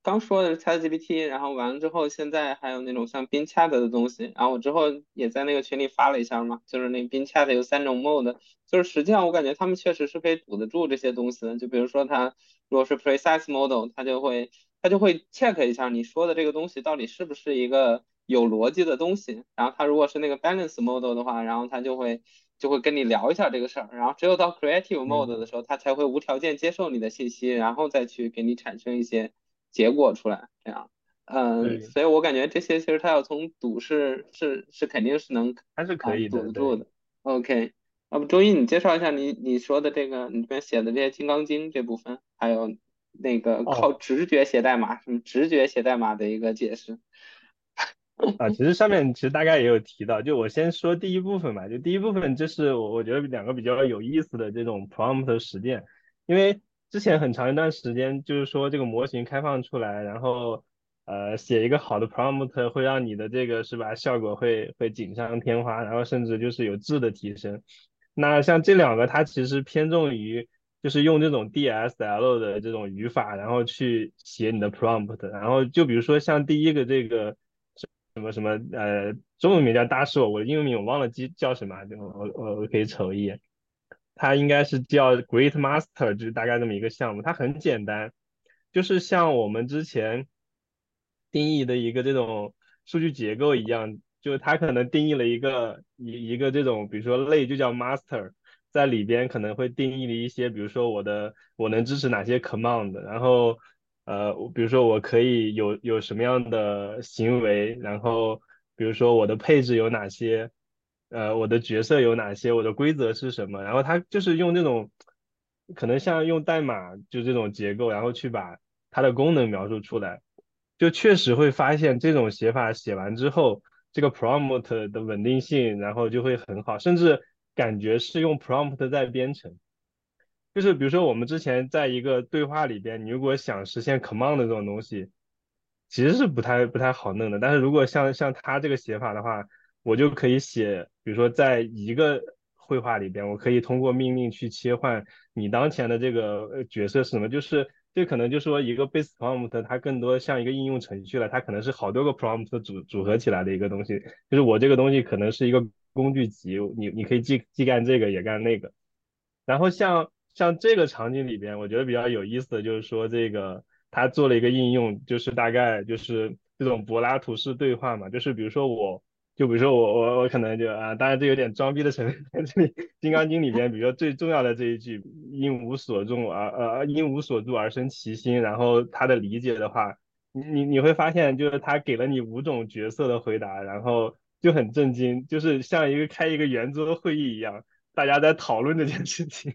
[0.06, 4.82] 刚说的是 ChatGPT，然后完了之后，现在还有那种像 Bing Chat 的东西，然后我之后
[5.14, 8.36] 也在那个群里发了一下嘛，就是那 Bing Chat 有三种 mode，
[8.68, 12.36] 就是实际上我感觉他们确实是可以堵得住这些东西的，就比如说它
[12.68, 22.22] 如果是 Precise Model，它就会它就会 check 一下你说的这个东西到底是不是一个有逻辑的东西，然后它如果是那个 Balance Model 的话，然后它就会
[22.60, 29.32] 就会跟你聊一下这个事儿，然后只有到 creative mode 的时候，它才会无条件接受你的信息，然后再去给你产生一些
[29.76, 30.48] 结果出来。
[30.64, 30.90] 这样，
[31.26, 36.86] 嗯，所以我感觉这些其实它要从赌是是是肯定是能还是可以堵得住的。
[37.22, 37.72] OK，
[38.10, 42.74] 要不周一你介绍一下你你说的这个你这边写的这些金刚经这部分，还有
[43.12, 46.98] 那个靠直觉写代码，什么直觉写代码的一个解释。
[48.38, 55.84] 啊，其实上面其实大概也有提到，就我先说第一部分吧，就第一部分就是我我觉得两个比较有意思的这种 prompt 实践，
[56.24, 56.60] 因为
[56.90, 60.64] 之前很长一段时间就是说这个模型开放出来，然后
[61.04, 67.62] 呃写一个好的 prompt 会让你的这个是吧效果会会锦上添花，然后甚至就是有质的提升。
[68.14, 70.48] 那像这两个它其实偏重于
[70.82, 77.36] 就是用这种 DSL 的这种语法，然后去写你的 prompt，然后就比如说像第一个这个。
[78.16, 83.38] 什么什么呃，中文名叫大硕，我的英文名我忘了记叫什么，就我我我可以瞅一眼，
[84.16, 88.12] 它应该是叫 Great Master，就是大概这么一个项目，它很简单，
[88.72, 90.26] 就是像我们之前
[91.30, 92.52] 定义的一个这种
[92.84, 98.32] 数据结构一样，就是它可能定义了一个一一个这种，比如说类就叫 Master，
[98.72, 103.58] 在里边可能会定义了一些，比如说我的我能支持哪些 command，然后。
[104.06, 108.40] 呃，比如说我可以有有什么样的行为，然后
[108.76, 110.48] 比如说我的配置有哪些，
[111.08, 114.90] 呃，我的角色有哪些，我的规则是什么，然后它就是用这种
[115.74, 118.56] 可能像用代码就这种结构，然后去把
[118.90, 120.20] 它的功能描述出来，
[120.78, 127.22] 就确实会发现这种写法写完之后，这个 prompt 的稳定性，然后就会很好，甚至
[127.54, 129.56] 感觉是用 prompt 在编程。
[130.54, 135.10] 就是比如说，我们之前在一个对话里边，你如果想实现 command 这种东西，
[135.88, 137.38] 其实是不太不太好弄的。
[137.38, 139.44] 但是如果像像他这个写法的话，
[139.82, 142.20] 我就可以写，比如说在一个
[142.56, 147.28] 绘画里边，我可以通过命令去切换你当前的这个角色是什么。
[147.28, 154.00] 就是这可能就说一个 base prompt，它更多像一个应用程序了，它可能是好多个 prompt 组组合起来的一个东西。
[154.28, 158.72] 就是我这个东西可能是一个工具集，你你可以既既干这个也干那个。
[159.44, 169.04] 然后像像这个场景里边，我觉得比较有意思的就是说，这个他做了一个应用，就是大概就是这种柏拉图式对话嘛，就是比如说我，
[169.36, 172.68] 就比如说我我我可能就啊，当然这有点装逼的成分在 这里，
[173.00, 179.94] 《金刚经》里边，比如说最重要的这一句“因无所住而呃因无所住而生其心”，然后他的理解的话，
[180.32, 187.62] 你你你会发现，就是他给了你五种角色的回答，然后就很震惊，就是像一个开一个圆桌会议一样。
[187.94, 189.54] 大家在讨论这件事情，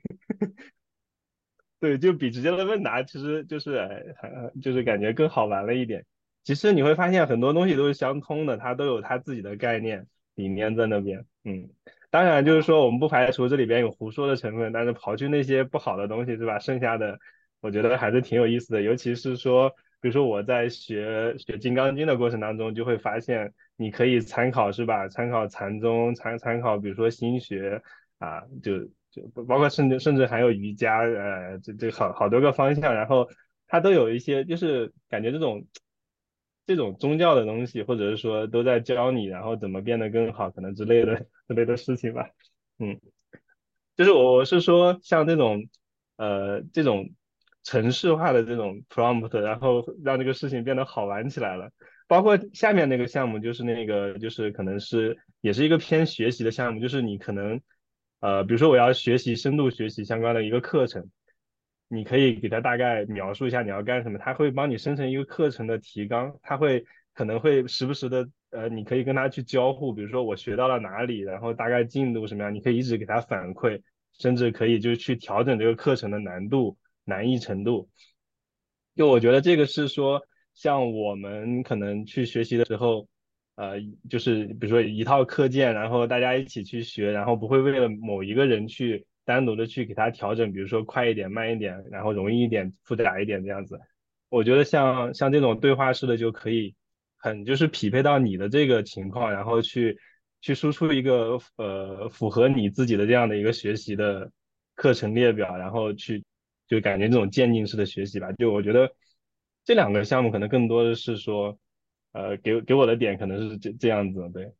[1.80, 6.06] 对，就比直接的问答其实就是很就是感觉更好玩了一点。
[6.44, 11.26] 其实你会发现很多东西都是相通的，它都有它自己的概念理念在那边。
[11.44, 11.70] 嗯，
[12.10, 16.60] 当然就是说我们不排除这里边有胡说的成分，但是刨去那些不好的东西，是吧？
[16.60, 17.20] 剩下的
[17.62, 18.82] 我觉得还是挺有意思的。
[18.82, 19.70] 尤其是说，
[20.02, 25.08] 比如说我在学学《金刚经》的过程当中，就会发现你可以参考，是吧？
[25.08, 27.82] 参考禅宗，参参考比如说心学。
[28.22, 28.78] 啊，就
[29.10, 33.28] 就包括甚至甚至还有瑜伽，呃，这这好好多个方向，然后
[33.68, 35.66] 它都有一些，就是感觉这种
[36.66, 42.30] 这种宗教的东西，或者是说都在教你，然后怎么变得更好，可能之类的之类的事情吧。
[42.80, 43.00] 嗯，
[43.96, 45.68] 就是我我是说像这种
[46.18, 47.10] 呃这种
[47.64, 51.72] 城市化的这种 prompt，然后让这个事情变得好玩起来了。
[52.08, 57.62] 包括下面那个项目，就是那个就是可能是也是一个偏学习的项目，就是你可能。
[58.20, 61.10] 呃，比如说我要学习深度学习相关的一个课程，
[61.92, 73.82] 你可以给他大概描述一下你要干什么，他会帮你生成一个课程的提纲，他会可能会时不时的，呃，你可以跟他去交互，比如说我学到了哪里，然后大概进度什么样，你可以一直给他反馈，
[74.18, 77.90] 甚至可以就是去调整这个课程的难度、难易程度。
[78.96, 80.22] 就我觉得这个是说，
[80.54, 83.08] 像我们可能去学习的时候。
[83.56, 83.76] 呃，
[84.10, 93.80] 就是比如说一套课件，然后大家一起去学，然后不会为了某一个人去单独的去给他调整，比如说快一点、慢一点，然后容易一点、复杂一点这样子。
[94.30, 96.76] 我觉得像像这种对话式的就可以
[97.18, 99.98] 很就是匹配到你的这个情况，然后去
[100.42, 104.32] 去输出一个呃符合你自己的这样的一个学习的
[104.76, 106.24] 课程列表，然后去
[106.68, 108.32] 就感觉这种渐进式的学习吧。
[108.34, 108.92] 就我觉得
[109.64, 111.58] 这两个项目可能更多的是说。
[112.14, 114.52] 呃，给给我的点可能是这这样子，对。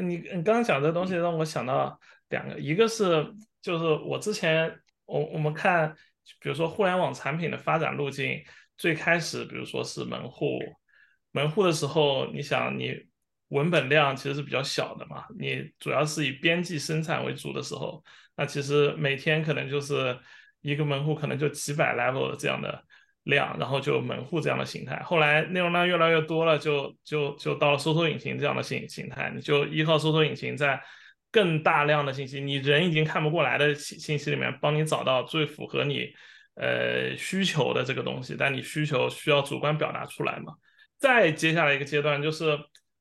[0.00, 3.30] 你你刚刚讲的东西让我想到两个，一个是
[3.64, 4.70] 就是我之前
[5.06, 5.96] 我我们看，
[6.38, 8.44] 比如说互联网产品的发展路径，
[8.76, 10.58] 最开始比如说是门户，
[11.32, 12.94] 门户的时候，你想你
[13.48, 18.04] 文本量其实是比较小的嘛，你主要是以编辑生产为主的时候，
[18.36, 20.18] 那其实每天可能就是
[20.60, 22.84] 一个门户可能就几百 level 这样的
[23.22, 25.02] 量，然后就门户这样的形态。
[25.04, 30.78] 后来内容量越来越多了，就就就到了搜索引擎这样的形形态，你就依靠搜索引擎在
[31.34, 36.06] 更大量的信息，你人已经看不过来的信信息里面，帮你找到最符合你
[36.54, 40.52] 呃需求的这个东西，但你需求需要主观表达出来嘛。
[40.96, 42.56] 再接下来一个阶段就是，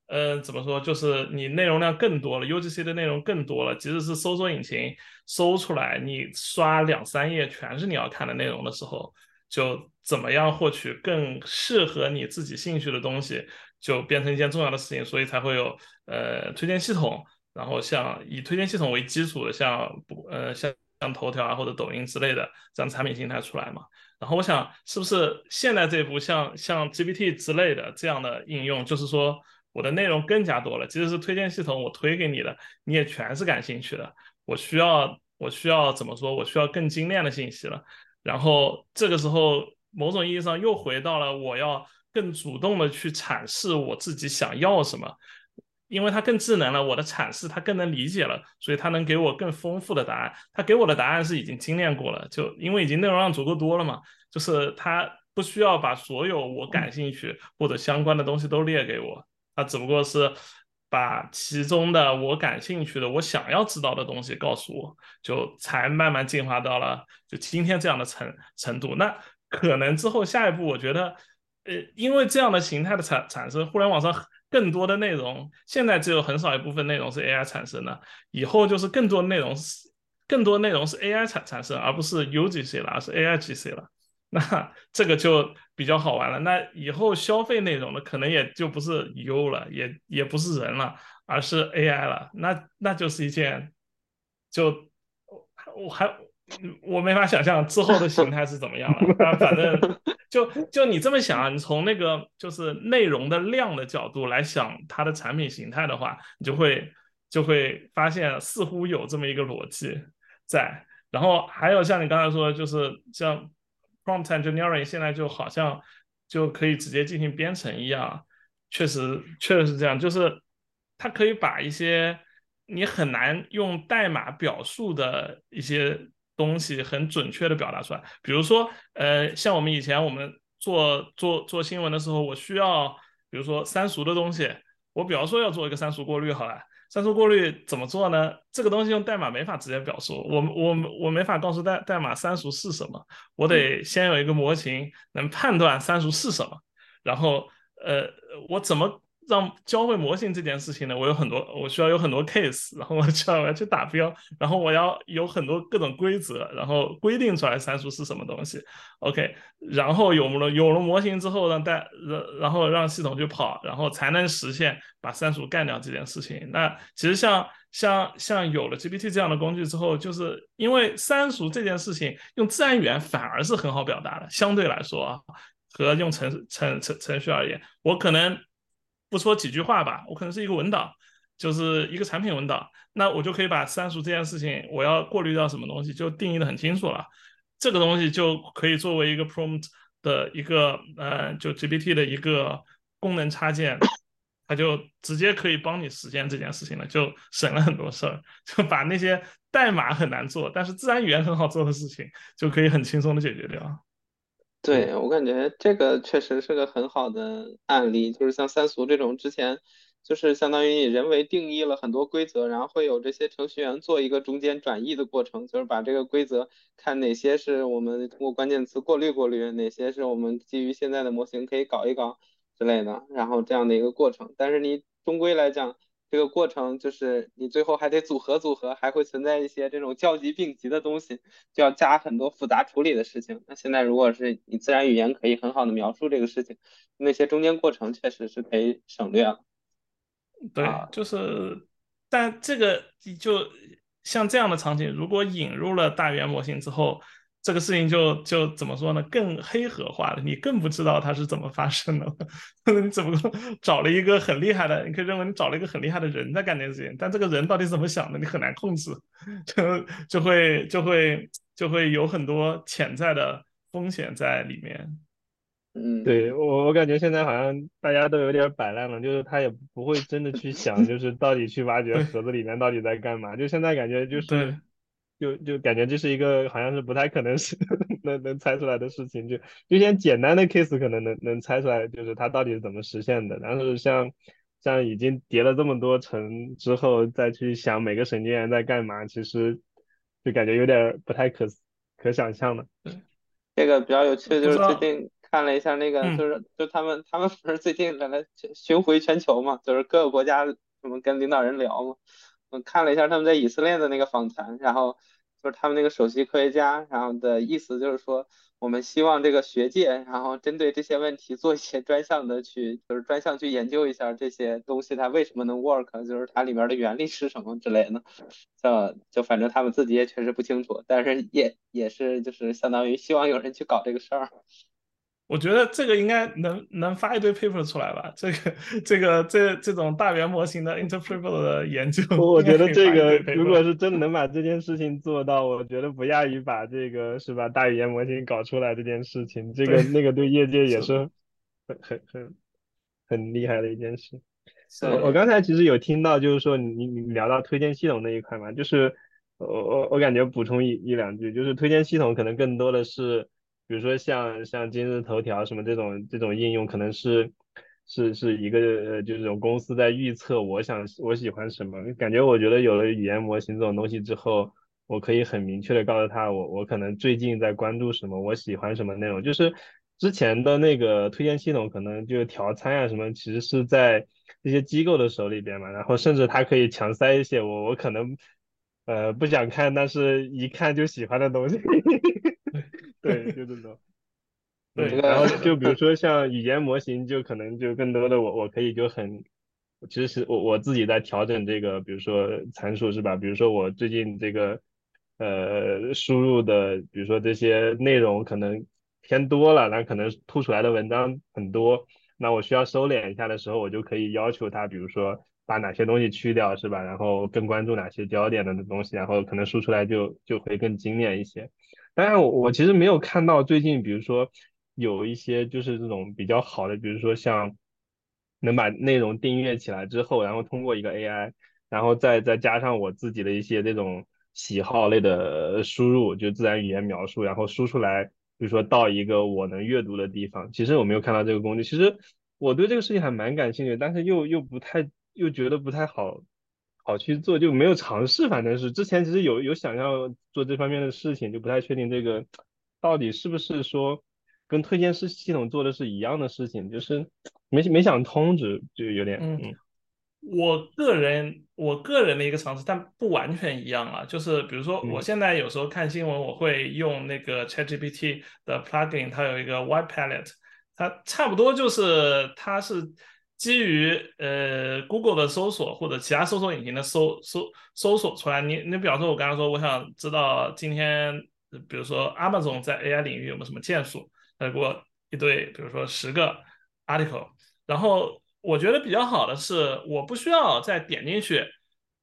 [0.07, 0.79] 呃，怎么说？
[0.79, 3.75] 就是你内容量更多了，UGC 的内容更多了。
[3.75, 4.91] 即使是搜索引擎
[5.27, 9.13] 搜出来，你刷两三页全是你要看的内容的时候，
[9.47, 13.45] 就怎么样获取更适合你自己兴趣的东西，
[13.79, 15.05] 就变成一件重要的事情。
[15.05, 15.77] 所以才会有
[16.07, 17.23] 呃推荐系统，
[17.53, 23.83] 然后像以推荐系统为基础的，像不呃像像头条啊或者抖音之类的这样产品形态出来嘛。
[24.19, 29.37] 然后我想，是不是现在这一步像像 GPT 之类的这样的应用，就是说
[29.73, 34.13] 我的内容更加多了，即使是推荐系统我推给你的，你也全是感兴趣的。
[34.45, 36.33] 我需要我需要怎么说？
[36.33, 37.83] 我需要更精炼的信息了。
[38.21, 45.13] 然后这个时候，某种意义上又回到了我要更主动的去阐释我自己想要什么。
[45.93, 50.33] 因为它更智能了，我的阐释它更能理解了，所以它能给我更丰富的答案。
[50.51, 59.23] 它给我的答案是已经精炼过了，就因为已经内容量足够多了嘛，就是它不需要把所有我感兴趣或者相关的东西都列给我，
[59.55, 60.33] 它只不过是
[60.89, 68.95] 把其中的我感兴趣的、我想要知道的东西告诉我，就才慢慢进化到了就今天这样的程程度。
[68.95, 69.15] 那
[69.47, 71.15] 可能之后下一步，我觉得，
[71.65, 74.11] 呃，因为这样的形态的产产生，互联网上。
[74.53, 77.99] 更多的内容，现在只有很少一部分内容是 AI 产生的，
[78.29, 79.89] 以后就是更多内容是
[80.27, 83.89] 更多内容是 AI 产产生，而不是 UGC 了，而是 AIGC 了。
[84.29, 84.39] 那
[84.93, 86.37] 这个就比较好玩了。
[86.37, 90.95] 那以后消费内容的可能也就不是 U 了，也也不是人了，
[91.25, 92.29] 而是 AI 了。
[92.35, 93.73] 那那就是一件，
[94.51, 94.71] 就
[95.75, 96.15] 我还。
[96.83, 99.37] 我没法想象之后的形态是怎么样了。
[99.39, 99.97] 反正
[100.33, 106.91] 就就你这么想啊，你从那个就是内容的量的角度来想它的产品形态的话，你就会
[107.29, 109.95] 就会发现似乎有这么一个逻辑
[110.47, 110.87] 在。
[111.11, 113.47] 然后还有像你刚才说，就是像
[114.03, 115.79] prompt engineering 现在就好像
[116.27, 118.25] 就可以直接进行编程一样，
[118.71, 120.41] 确实确实是这样，就是
[120.97, 122.19] 它可以把一些
[122.65, 126.07] 你很难用代码表述的一些。
[126.45, 132.89] 东西很准确的表达出来，比如说，呃，像我们以前我们做做做新闻的时候，我需要，
[133.29, 134.49] 比如说删除的东西，
[134.93, 138.33] 我比方说要做一个删除过滤，好了，删除过滤怎么做呢？
[138.51, 146.57] 这个东西用代码没法直接表述，我我我没法告诉代代码删除是什么，我得先有一个模型能判断删除是什么，
[147.03, 147.47] 然后，
[147.85, 148.07] 呃，
[148.49, 149.02] 我怎么？
[149.29, 158.61] 让教会模型这件事情呢，我有很多，我需要有很多 case，然后我需要我要去打标，然后我要有很多各种规则，然后规定出来参数是什么东西
[158.99, 161.73] ，OK，然后有了有了模型之后，让大
[162.07, 166.49] 然然后让系统去跑，然后才能实现把参数干掉这件事情。
[166.51, 175.19] 那其实像像像有了 GPT 这样的工具之后，就是因为参数这件事情用自然语言反而是很好表达的，相对来说啊，
[175.73, 178.37] 和用程程程程序而言，我可能。
[179.13, 180.91] 不说几句话吧，我可能是一个文档，
[181.37, 187.05] 就是一个产品文档，那我就可以把删除这件事情，我要过滤掉什么东西，就定义的很清楚了。
[187.59, 189.67] 这个东西就可以作为一个 prompt
[190.01, 192.59] 的一个呃，就 GPT 的一个
[192.99, 193.77] 功能插件，
[194.47, 202.03] 它就直接可以帮你实现这件事情了，就省了很多事儿， 就把那些代码很难做，但是自然语言很好做的事情，
[202.35, 203.85] 就可以很轻松的解决掉。
[204.63, 209.59] 对我感觉这个确实是个很好的案例，就是像三俗这种之前，
[210.03, 216.47] 就是相当于你人为定义了很多规则，然后会有这些程序员做一个中间转译的过程，就是把这个规则
[216.77, 222.17] 看哪些是我们通过关键词过滤过滤，哪些是我们基于现在的模型可以搞一搞
[222.57, 224.33] 之类的，然后这样的一个过程。
[224.37, 225.75] 但是你终归来讲。
[226.13, 231.19] 这个过程就是你最后还得组合组合，还会存在一些这种交集并集的东西，
[231.51, 233.41] 就要加很多复杂处理的事情。
[233.47, 236.55] 那现在如果是你自然语言可以很好的描述这个事情，
[236.97, 239.39] 那些中间过程确实是可以省略了。
[240.53, 241.67] 对，就是，
[242.11, 242.83] 但这个
[243.19, 243.39] 就
[244.03, 247.01] 像这样的场景，如果引入了大语言模型之后。
[247.43, 249.03] 这个事情就就怎么说呢？
[249.11, 252.05] 更黑盒化了，你更不知道它是怎么发生的。
[252.81, 253.31] 你只不过
[253.61, 258.91] 找了一个很厉害的，你可以认为你找了一个很厉害的人在干这件事情，但这个人到底怎么想的，你很难控制，
[259.45, 264.97] 就就会就会就会有很多潜在的风险在里面。
[265.75, 273.35] 嗯，对我我感觉现在好像大家都有点摆烂了，就是他也不会真的去想， 就是到底去挖掘盒子里面到底在干嘛。
[273.35, 274.57] 就现在感觉就对是，
[275.19, 277.55] 就就感觉这是一个好像是不太可能是
[278.03, 279.27] 能能猜出来的事情。
[279.29, 279.37] 就
[279.69, 283.39] 就先简单的 case 可能能能猜出来，就是它到底是怎么实现的。
[283.41, 284.11] 但是像
[284.61, 289.59] 像已经叠了这么多层之后，再去想每个神经元在干嘛，其实
[290.23, 291.45] 就感觉有点不太可
[291.97, 292.65] 可想象了。
[293.55, 301.95] 这个比较有趣的就是最近看了一下那个，嗯就是就他们他们不是最近在那巡回全球嘛，就是各个国家什么跟领导人聊嘛，
[302.53, 304.95] 我看了一下他们在以色列的那个访谈，然后
[305.41, 308.27] 就是他们那个首席科学家，然后的意思就是说，
[308.59, 318.03] 我们希望这个学界，然后针对这些问题做一些专项的去，就是专项去研究一下这些东西它为什么能 work，就是它里面的原理是什么之类的。
[318.61, 324.29] 呃，就反正他们自己也确实不清楚，但是也也是就是相当于希望有人去搞这个事儿。
[325.33, 328.13] 我觉得这个应该能能发一堆 paper 出来吧？
[328.15, 328.37] 这个
[328.85, 341.09] 这个这这种大元模型的 interpretable 的研究，我我觉得这个如果是真的能把这件事情做到，我觉得不亚于把这个是吧大语言模型搞出来这件事情，这个那个对业界也是是
[341.67, 342.35] 很很很
[343.07, 344.21] 很厉害的一件事。
[344.83, 348.95] 我我刚才其实有听到，就是说你你聊到推荐系统那一块嘛，就是
[349.37, 353.27] 我我我感觉补充一一两句，就是推荐系统可能更多的是，
[353.67, 357.31] 比如说像像今日头条什么这种这种应用，可能是
[357.85, 364.51] 是是一个呃就是种公司在预测我想我喜欢什么，感觉我觉得有了语言模型这种东西之后，
[364.87, 369.53] 我可以很明确的告诉他我我可能最近在关注什么，我喜欢什么内容，就是
[369.99, 374.05] 之前的那个推荐系统可能就调参啊什么，其实是在
[374.41, 378.17] 一些机构的手里边嘛，然后甚至它可以强塞一些我我可能
[378.85, 381.59] 呃不想看，但是一看就喜欢的东西，
[383.03, 383.77] 对，就这种。
[384.75, 389.23] 对这个然后就比如 说像语言模型，就可能就更多的我我可以就很，
[389.87, 393.15] 其实是我我自己在调整这个，比如说参数是吧？
[393.15, 394.59] 比如说我最近这个
[395.19, 398.65] 呃输入的，比如说这些内容可能
[399.01, 401.85] 偏多了，那可能吐出来的文章很多，
[402.17, 406.81] 那我需要收敛一下的时候，我就可以要求它，比如说把哪些东西去掉是吧？
[406.81, 411.51] 然后更关注哪些焦点的东西，然后可能输出来就就会更精炼一些。
[411.95, 414.31] 当然我，我其实没有看到最近，比如说
[414.75, 417.55] 有一些就是这种比较好的，比如说像
[418.39, 421.33] 能把内容订阅起来之后，然后通过一个 AI，
[421.69, 428.05] 然后再再加上我自己的一些这种喜好类的输入，就自然语言描述，然后输出来，
[428.37, 430.51] 比如说到一个我能阅读的地方。
[430.51, 431.95] 其实我没有看到这个工具，其实
[432.39, 436.21] 我对这个事情还蛮感兴趣，但是又又不太又觉得不太好。
[436.83, 442.25] 好去做就没有尝试，反正是之前其实有有想要做这方面的事情，就不太确定这个
[442.79, 444.03] 到底是不是说
[444.47, 447.07] 跟推荐式系统做的是一样的事情，就是
[447.49, 449.55] 没没想通，只就有点嗯嗯
[450.25, 454.05] 我个人我个人的一个尝试，但不完全一样啊。
[454.05, 460.31] 就是比如说，我嗯现在有时候看新闻，我会用那个 ChatGPT 的 plugin，它有一个 White Palette，
[460.77, 462.75] 它差不多就是它是
[463.37, 468.41] 基于呃 Google 的搜索或者其他搜索引擎的搜搜搜索出来。
[468.41, 471.13] 你你比方说，我刚刚说我想知道今天，
[471.67, 474.09] 比如说 Amazon 在 AI 领域有没有什么建树，
[474.39, 476.35] 他给我一堆，比如说十个
[476.87, 477.27] article。
[477.65, 481.45] 然后我觉得比较好的是，我不需要再点进去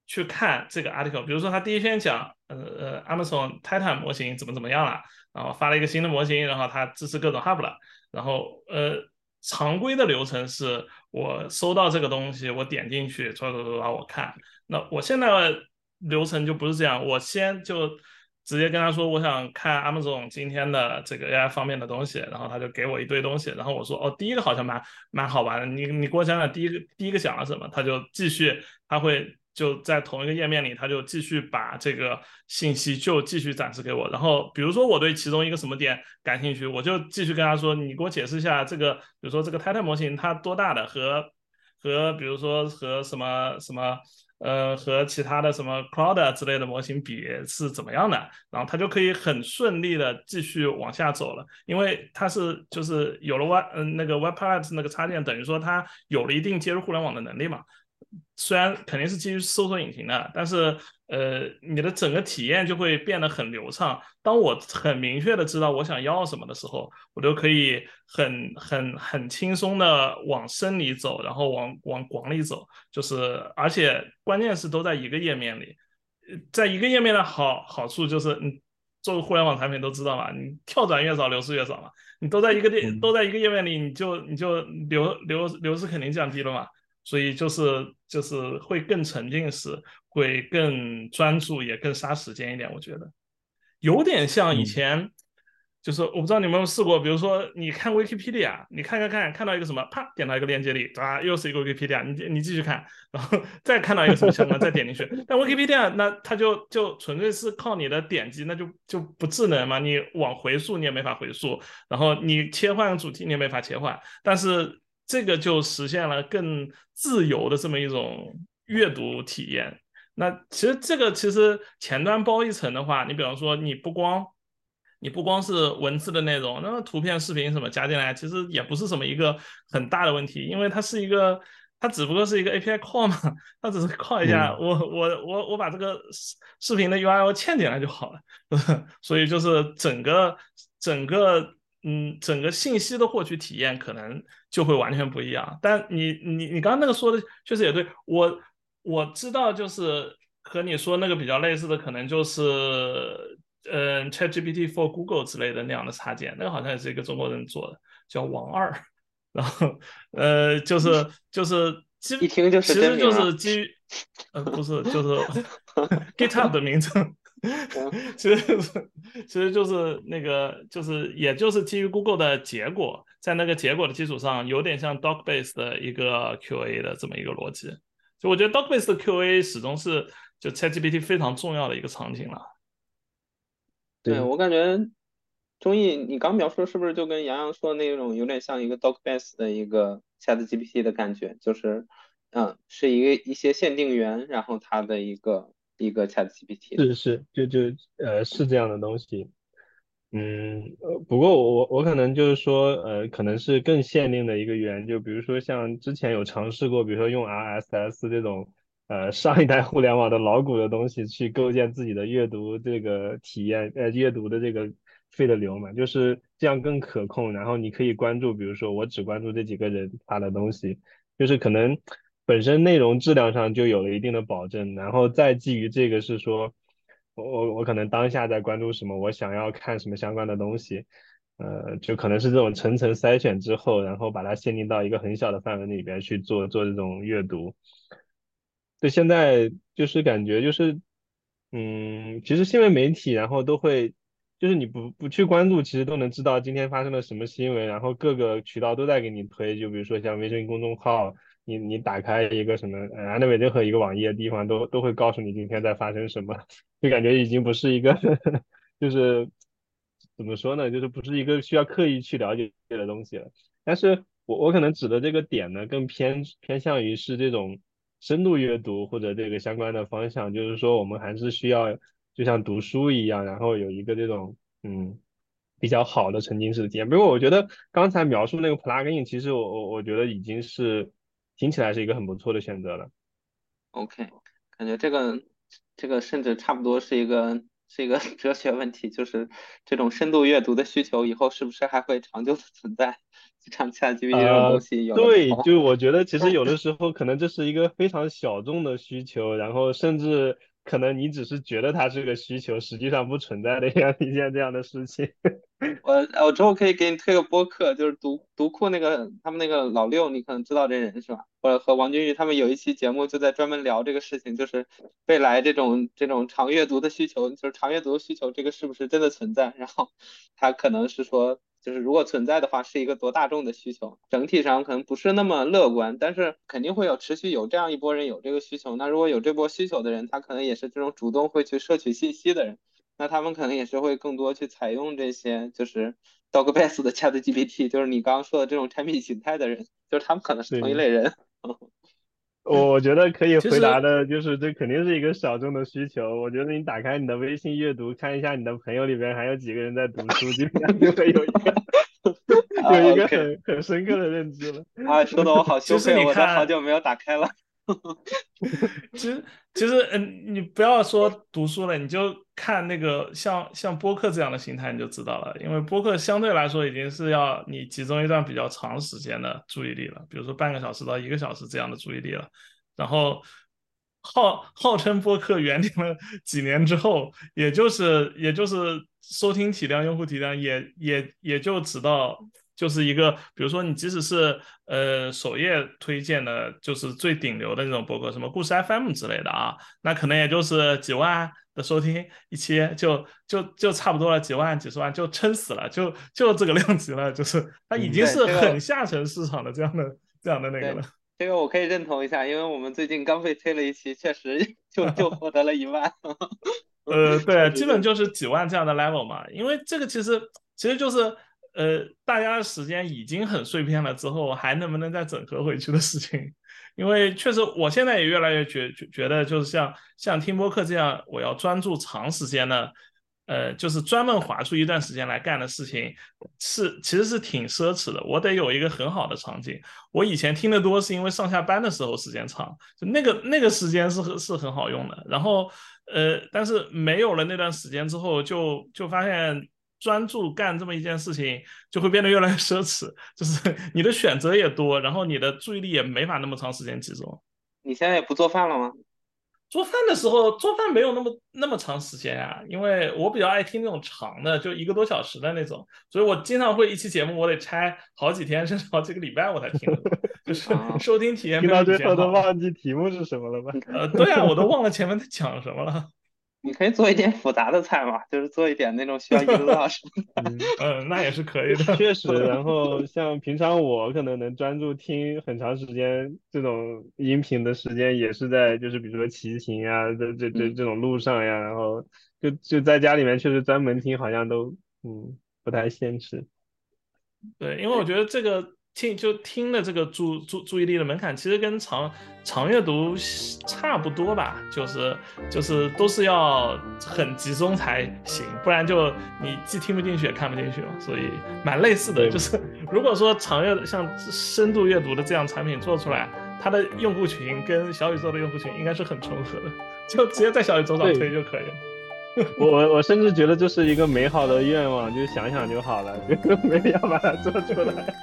[0.07, 1.24] 去看这个 article。
[1.24, 5.01] 比如说，他第一篇讲，呃呃，Amazon Titan 模型怎么怎么样了，
[5.33, 7.76] 然后发了一个新的模型，然后它支持各种 hub 了。
[8.11, 8.97] 然后呃，
[9.43, 14.34] 常规的流程是我收到这个东西，我点进去，唰唰唰唰我看。
[14.66, 15.62] 那我现在的
[15.99, 17.88] 流程就不是这样，我先就
[18.45, 41.24] 直接跟他说我想看 Amazon 今天的这个 AI 方面的东西，然后他就给我一堆东西，然后我说哦，第一个好像蛮蛮好玩的，你你给我讲讲第一个第一个讲了什么，他就继续他会就在同一个页面里，他就继续把这个信息就继续展示给我，然后比如说我对其中一个什么点感兴趣，我就继续跟他说，你给我解释一下这个，比如说这个 Titan 模型它多大的和
[41.82, 43.98] 和比如说和什么什么。
[44.42, 48.16] 呃，和其他的什么 Cloud 之类的模型比是怎么样的？
[48.51, 57.61] 然后他就可以很顺利的继续往下走了，因为它是就是有了 Web 嗯、那个 WebPilot 那个插件，等于说它有了一定接入互联网的能力嘛。
[58.37, 60.77] 虽然肯定是基于搜索引擎的，但是
[61.09, 64.01] 呃，你的整个体验就会变得很流畅。
[64.23, 73.17] 当我很明确的知道我想要什么的时候，我就可以很很很轻松的往深里走，然后往往广里走，就是
[73.55, 75.77] 而且关键是都在一个页面里，
[76.53, 78.61] 在一个页面的好好处就是，你，
[79.03, 81.91] 做互联网产品都知道嘛，你跳转越少，流失越少嘛。
[82.21, 86.67] 你都在一个嗯都在一个页面里，你就你就流流流失肯定降低了嘛。
[87.05, 87.62] 所以就是
[88.09, 89.76] 就是会更沉浸式，
[90.09, 92.72] 会更专注，也更杀时间一点。
[92.72, 93.11] 我觉得
[93.80, 95.11] 有点像以嗯前，
[95.82, 105.09] 就是我不知道你们有没有试过，比如说你看 Wikipedia，你看看看看到一个什么，啪点到一个链接里，啊，又是一个 Wikipedia，你你继续看，然后 再看到一个什么相关，再点进去。
[105.26, 114.78] 但 Wikipedia 那它就就纯粹是靠你的点击，那就就不智能嘛，你往回溯你也没法回溯，然后你切换主题你也没法切换，但是。
[115.11, 118.33] 这个就实现了更自由的这么一种
[118.67, 119.81] 阅读体验。
[120.15, 124.25] 那其实这个其实前端包一层的话，你比方说你不光
[125.01, 129.37] 你不光是文字的内容，那么图片、视频什么加进来，其实也不是什么一个
[129.73, 131.41] 很大的问题，因为它是一个。
[131.83, 133.17] 它只不过是一个 API call 嘛，
[133.61, 135.99] 它只是 call 一下，嗯、我我我我把这个
[136.61, 138.21] 视频的 URL 嵌进来就好了，
[139.03, 140.37] 所以就是整个
[140.79, 141.57] 整个。
[141.83, 145.59] 嗯，整个信息的获取体验可能就会完全不一样。
[145.62, 148.39] 但你你你刚刚那个说的确实也对，我
[148.83, 152.43] 我知道就是和你说那个比较类似的，可能就是
[153.70, 158.72] 嗯 ChatGPT for Google 之类的那样的插件，那个好像也是一个中国人做的，叫王二。
[159.33, 159.78] 然后
[160.12, 163.70] 呃，就是就是基一听就是其实就是基于
[164.33, 165.09] 呃不是就是
[166.18, 167.14] GitHub 的名称。
[168.16, 168.91] 其实就是，
[169.26, 177.70] 其实就是那个，就是也就是基于 Google 的结果，在那个结果的基础上，有点像 Doc-based 的一个 QA 的这么一个逻辑。
[178.18, 180.07] 就我觉得 Doc-based 的 QA 始终是
[180.38, 182.43] 就 ChatGPT 非常重要的一个场景了。
[184.03, 184.78] 对我感觉，
[185.59, 191.36] 钟毅，你刚描述是不是就跟杨洋说的那种有点像一个 Doc-based 的一个 ChatGPT 的感觉？
[191.41, 191.86] 就是，
[192.32, 195.53] 嗯，是一个一些限定源，然后它的一个。
[195.81, 197.59] 一个 ChatGPT 是是，就就
[197.97, 199.31] 呃是这样的东西，
[200.12, 200.76] 嗯，
[201.09, 208.53] 不过我我我可能就是说，呃，可能是更限定的一个源，就比如说像之前有尝试过，比如说用 RSS 这种
[208.89, 214.70] 呃上一代互联网的老古的东西去构建自己的阅读这个体验，呃，阅读的这个
[215.11, 220.78] 费的流嘛，就是这样更可控，然后你可以关注，比如说我只关注这几个人发的东西，
[221.18, 221.78] 就是可能。
[222.31, 226.55] 本身内容质量上就有了一定的保证，然后再基于这个是说，
[227.16, 230.85] 我我我可能当下在关注什么，我想要看什么相关的东西，
[231.39, 237.53] 呃，就可能是这种层层筛选之后，然后把它限定到一个很小的范围里边去做做这种阅读。
[238.81, 240.81] 对，现在就是感觉就是，
[241.51, 243.93] 嗯，其实新闻媒体然后都会，
[244.39, 251.12] 就是你不不去关注，其实都能知道今天发生了什么新闻，然后各个渠道都在给你推，就比如说像微信公众号。
[251.51, 256.34] 你你打开一个什么呃，那边任何一个网页的地方都都会告诉你今天在发生什么，
[256.80, 257.92] 就感觉已经不是一个，
[258.78, 259.28] 就是
[260.16, 263.30] 怎么说呢，就是不是一个需要刻意去了解的东西了。
[263.64, 267.59] 但是我我可能指的这个点呢，更偏偏向于是这种
[267.98, 271.76] 深度阅读或者这个相关的方向，就是说我们还是需要
[272.14, 274.98] 就像读书一样，然后有一个这种嗯。
[275.62, 280.90] 比较好的沉浸式的体验，不过我觉得刚才描述那个 plugin，其实我我我觉得已经是
[281.41, 282.91] 听起来是一个很不错的选择了。
[283.70, 284.11] OK，
[284.59, 285.22] 感觉这个
[285.74, 289.30] 这个甚至差不多是一个是一个 哲学问题，就是
[289.64, 292.99] 这种深度阅读的需求以后是不是还会长久的存在？
[293.41, 305.11] 就像 ChatGPT 这种东西有呃对就我觉得其实有的 时候可能这是一个非常小众的需求，然后甚至可能你只是觉得它是个需求，实际上不存在的这样一件这样的事情。
[305.83, 305.95] 我
[306.25, 311.25] 我之后可以给你推个播客，就是读读库那个他们那个老六，你可能知道这人是吧？
[311.43, 314.67] 或者和王俊玉他们有一期节目就在专门聊这个事情，就是
[315.07, 319.53] 未来这种这种长阅读的需求，就是长阅读的需求这个是不是真的存在？
[319.59, 319.91] 然后
[320.37, 323.99] 他可能是说，就是如果存在的话，是一个多大众的需求？
[324.09, 328.77] 整体上可能不是那么乐观，但是肯定会有持续有这样一波人有这个需求。
[328.77, 332.59] 那如果有这波需求的人，他可能也是这种主动会去摄取信息的人。
[332.97, 335.95] 那他们可能也是会更多去采用这些就是
[336.33, 341.15] Dogbase 的 ChatGPT，就是你刚刚说的这种产品形态的人，就是他们可能是同一类人。
[342.51, 346.20] 我觉得可以回答的就是这肯定是一个小众的需求。
[346.20, 351.51] 我觉得你打开你的微信阅读，看一下你的朋友里边还有几个人在读书，基本上就会有一个
[352.62, 354.64] 啊 有一个很很深刻的认知了。
[354.86, 357.28] 啊，说的我好羞愧，我都好久没有打开了。
[358.95, 365.36] 其实其实嗯，你不要说读书了，你就看那个像像播客这样的形态，你就知道了。
[365.41, 372.26] 因为播客相对来说已经是要你集中一段比较长时间的注意力了，比如说半个小时到一个小时这样的注意力了。
[372.76, 373.22] 然后
[374.01, 378.57] 号号称播客原定了几年之后，也就是也就是
[379.03, 382.18] 收听体量、用户体量也也也就只到
[382.61, 399.83] 就是一个，比如说你即使是呃首页推荐的，就是最顶流的那种博客，什么故事 FM 之类的啊，那可能也就是几万的收听一期，就就就差不多了，几万、几十万就撑死了，就就这个量级了，就是它已经是很下沉市场的这样的
[400.23, 400.83] 这样的那个了。
[401.17, 404.39] 这个我可以认同一下，因为我们最近刚被推了一期，确实
[404.71, 405.91] 就就获得了一万。
[406.85, 409.27] 呃， 对，基本就是几万这样的 level 嘛。
[409.31, 410.21] 因为这个其实
[410.57, 411.17] 其实就是
[411.55, 416.32] 呃，大家的时间已经很碎片了，之后还能不能再整合回去的事情。
[416.76, 422.72] 因为确实，我现在也越来越觉觉觉得，就是像像听播客这样，我要专注长时间的。
[423.26, 425.94] 呃，就是专门划出一段时间来干的事情，
[426.40, 428.03] 是其实是挺奢侈的。
[428.03, 429.57] 我得有一个很好的场景。
[429.92, 435.07] 我以前听得多，是因为上下班的时候时间长，就那个那个时间是是很好用的。
[435.09, 435.48] 然后，
[435.94, 439.48] 呃，但是没有了那段时间之后，就就发现
[439.81, 442.89] 专注干这么一件事情，就会变得越来越奢侈。
[443.16, 447.20] 就是 你的选择也多，然后你的注意力也没法那么长时间集中。
[447.62, 448.70] 你现在也不做饭了吗？
[449.49, 459.68] 做饭的时候，做饭没有那么那么长时间啊，因为我比较爱听那种长的，就一个多小时的那种，所以我经常会一期节目我得拆好几天甚至好几个礼拜我才听，
[460.24, 461.41] 就是收听体验。
[461.41, 463.53] 听到最后都忘记题目是什么了吧？
[463.72, 465.85] 呃，对啊，我都忘了前面在讲什么了。
[466.43, 469.82] 你可以做一点复杂的菜嘛，就是做一点那种需要一个多小时。
[470.59, 471.64] 嗯，那也是可以的。
[471.76, 481.86] 确实，然后像平常我可能能专注听很长时间这种音频的时间，也是在就是比如说骑行呀，这这这这种路上呀，然后
[482.20, 486.26] 就就在家里面确实专门听，好像都嗯不太现实。
[487.38, 488.60] 对，因为我觉得这个。
[488.75, 491.91] 听就听的这个注注注意力的门槛，其实跟长
[492.25, 492.95] 长阅读
[493.47, 494.97] 差不多吧，就是
[495.29, 498.91] 就是都是要很集中才行，不然就
[499.21, 501.11] 你既听不进去也看不进去嘛，所以
[501.45, 502.09] 蛮类似的。
[502.09, 502.41] 就是
[502.71, 506.09] 如果说长阅像深度阅读的这样产品做出来，
[506.41, 509.51] 它的用户群跟小宇宙的用户群应该是很重合的，
[509.89, 512.27] 就直接在小宇宙上推就可以了。
[512.39, 515.97] 我我我甚至觉得这是一个美好的愿望，就想想就好了，
[516.43, 517.95] 没必要把它做出来。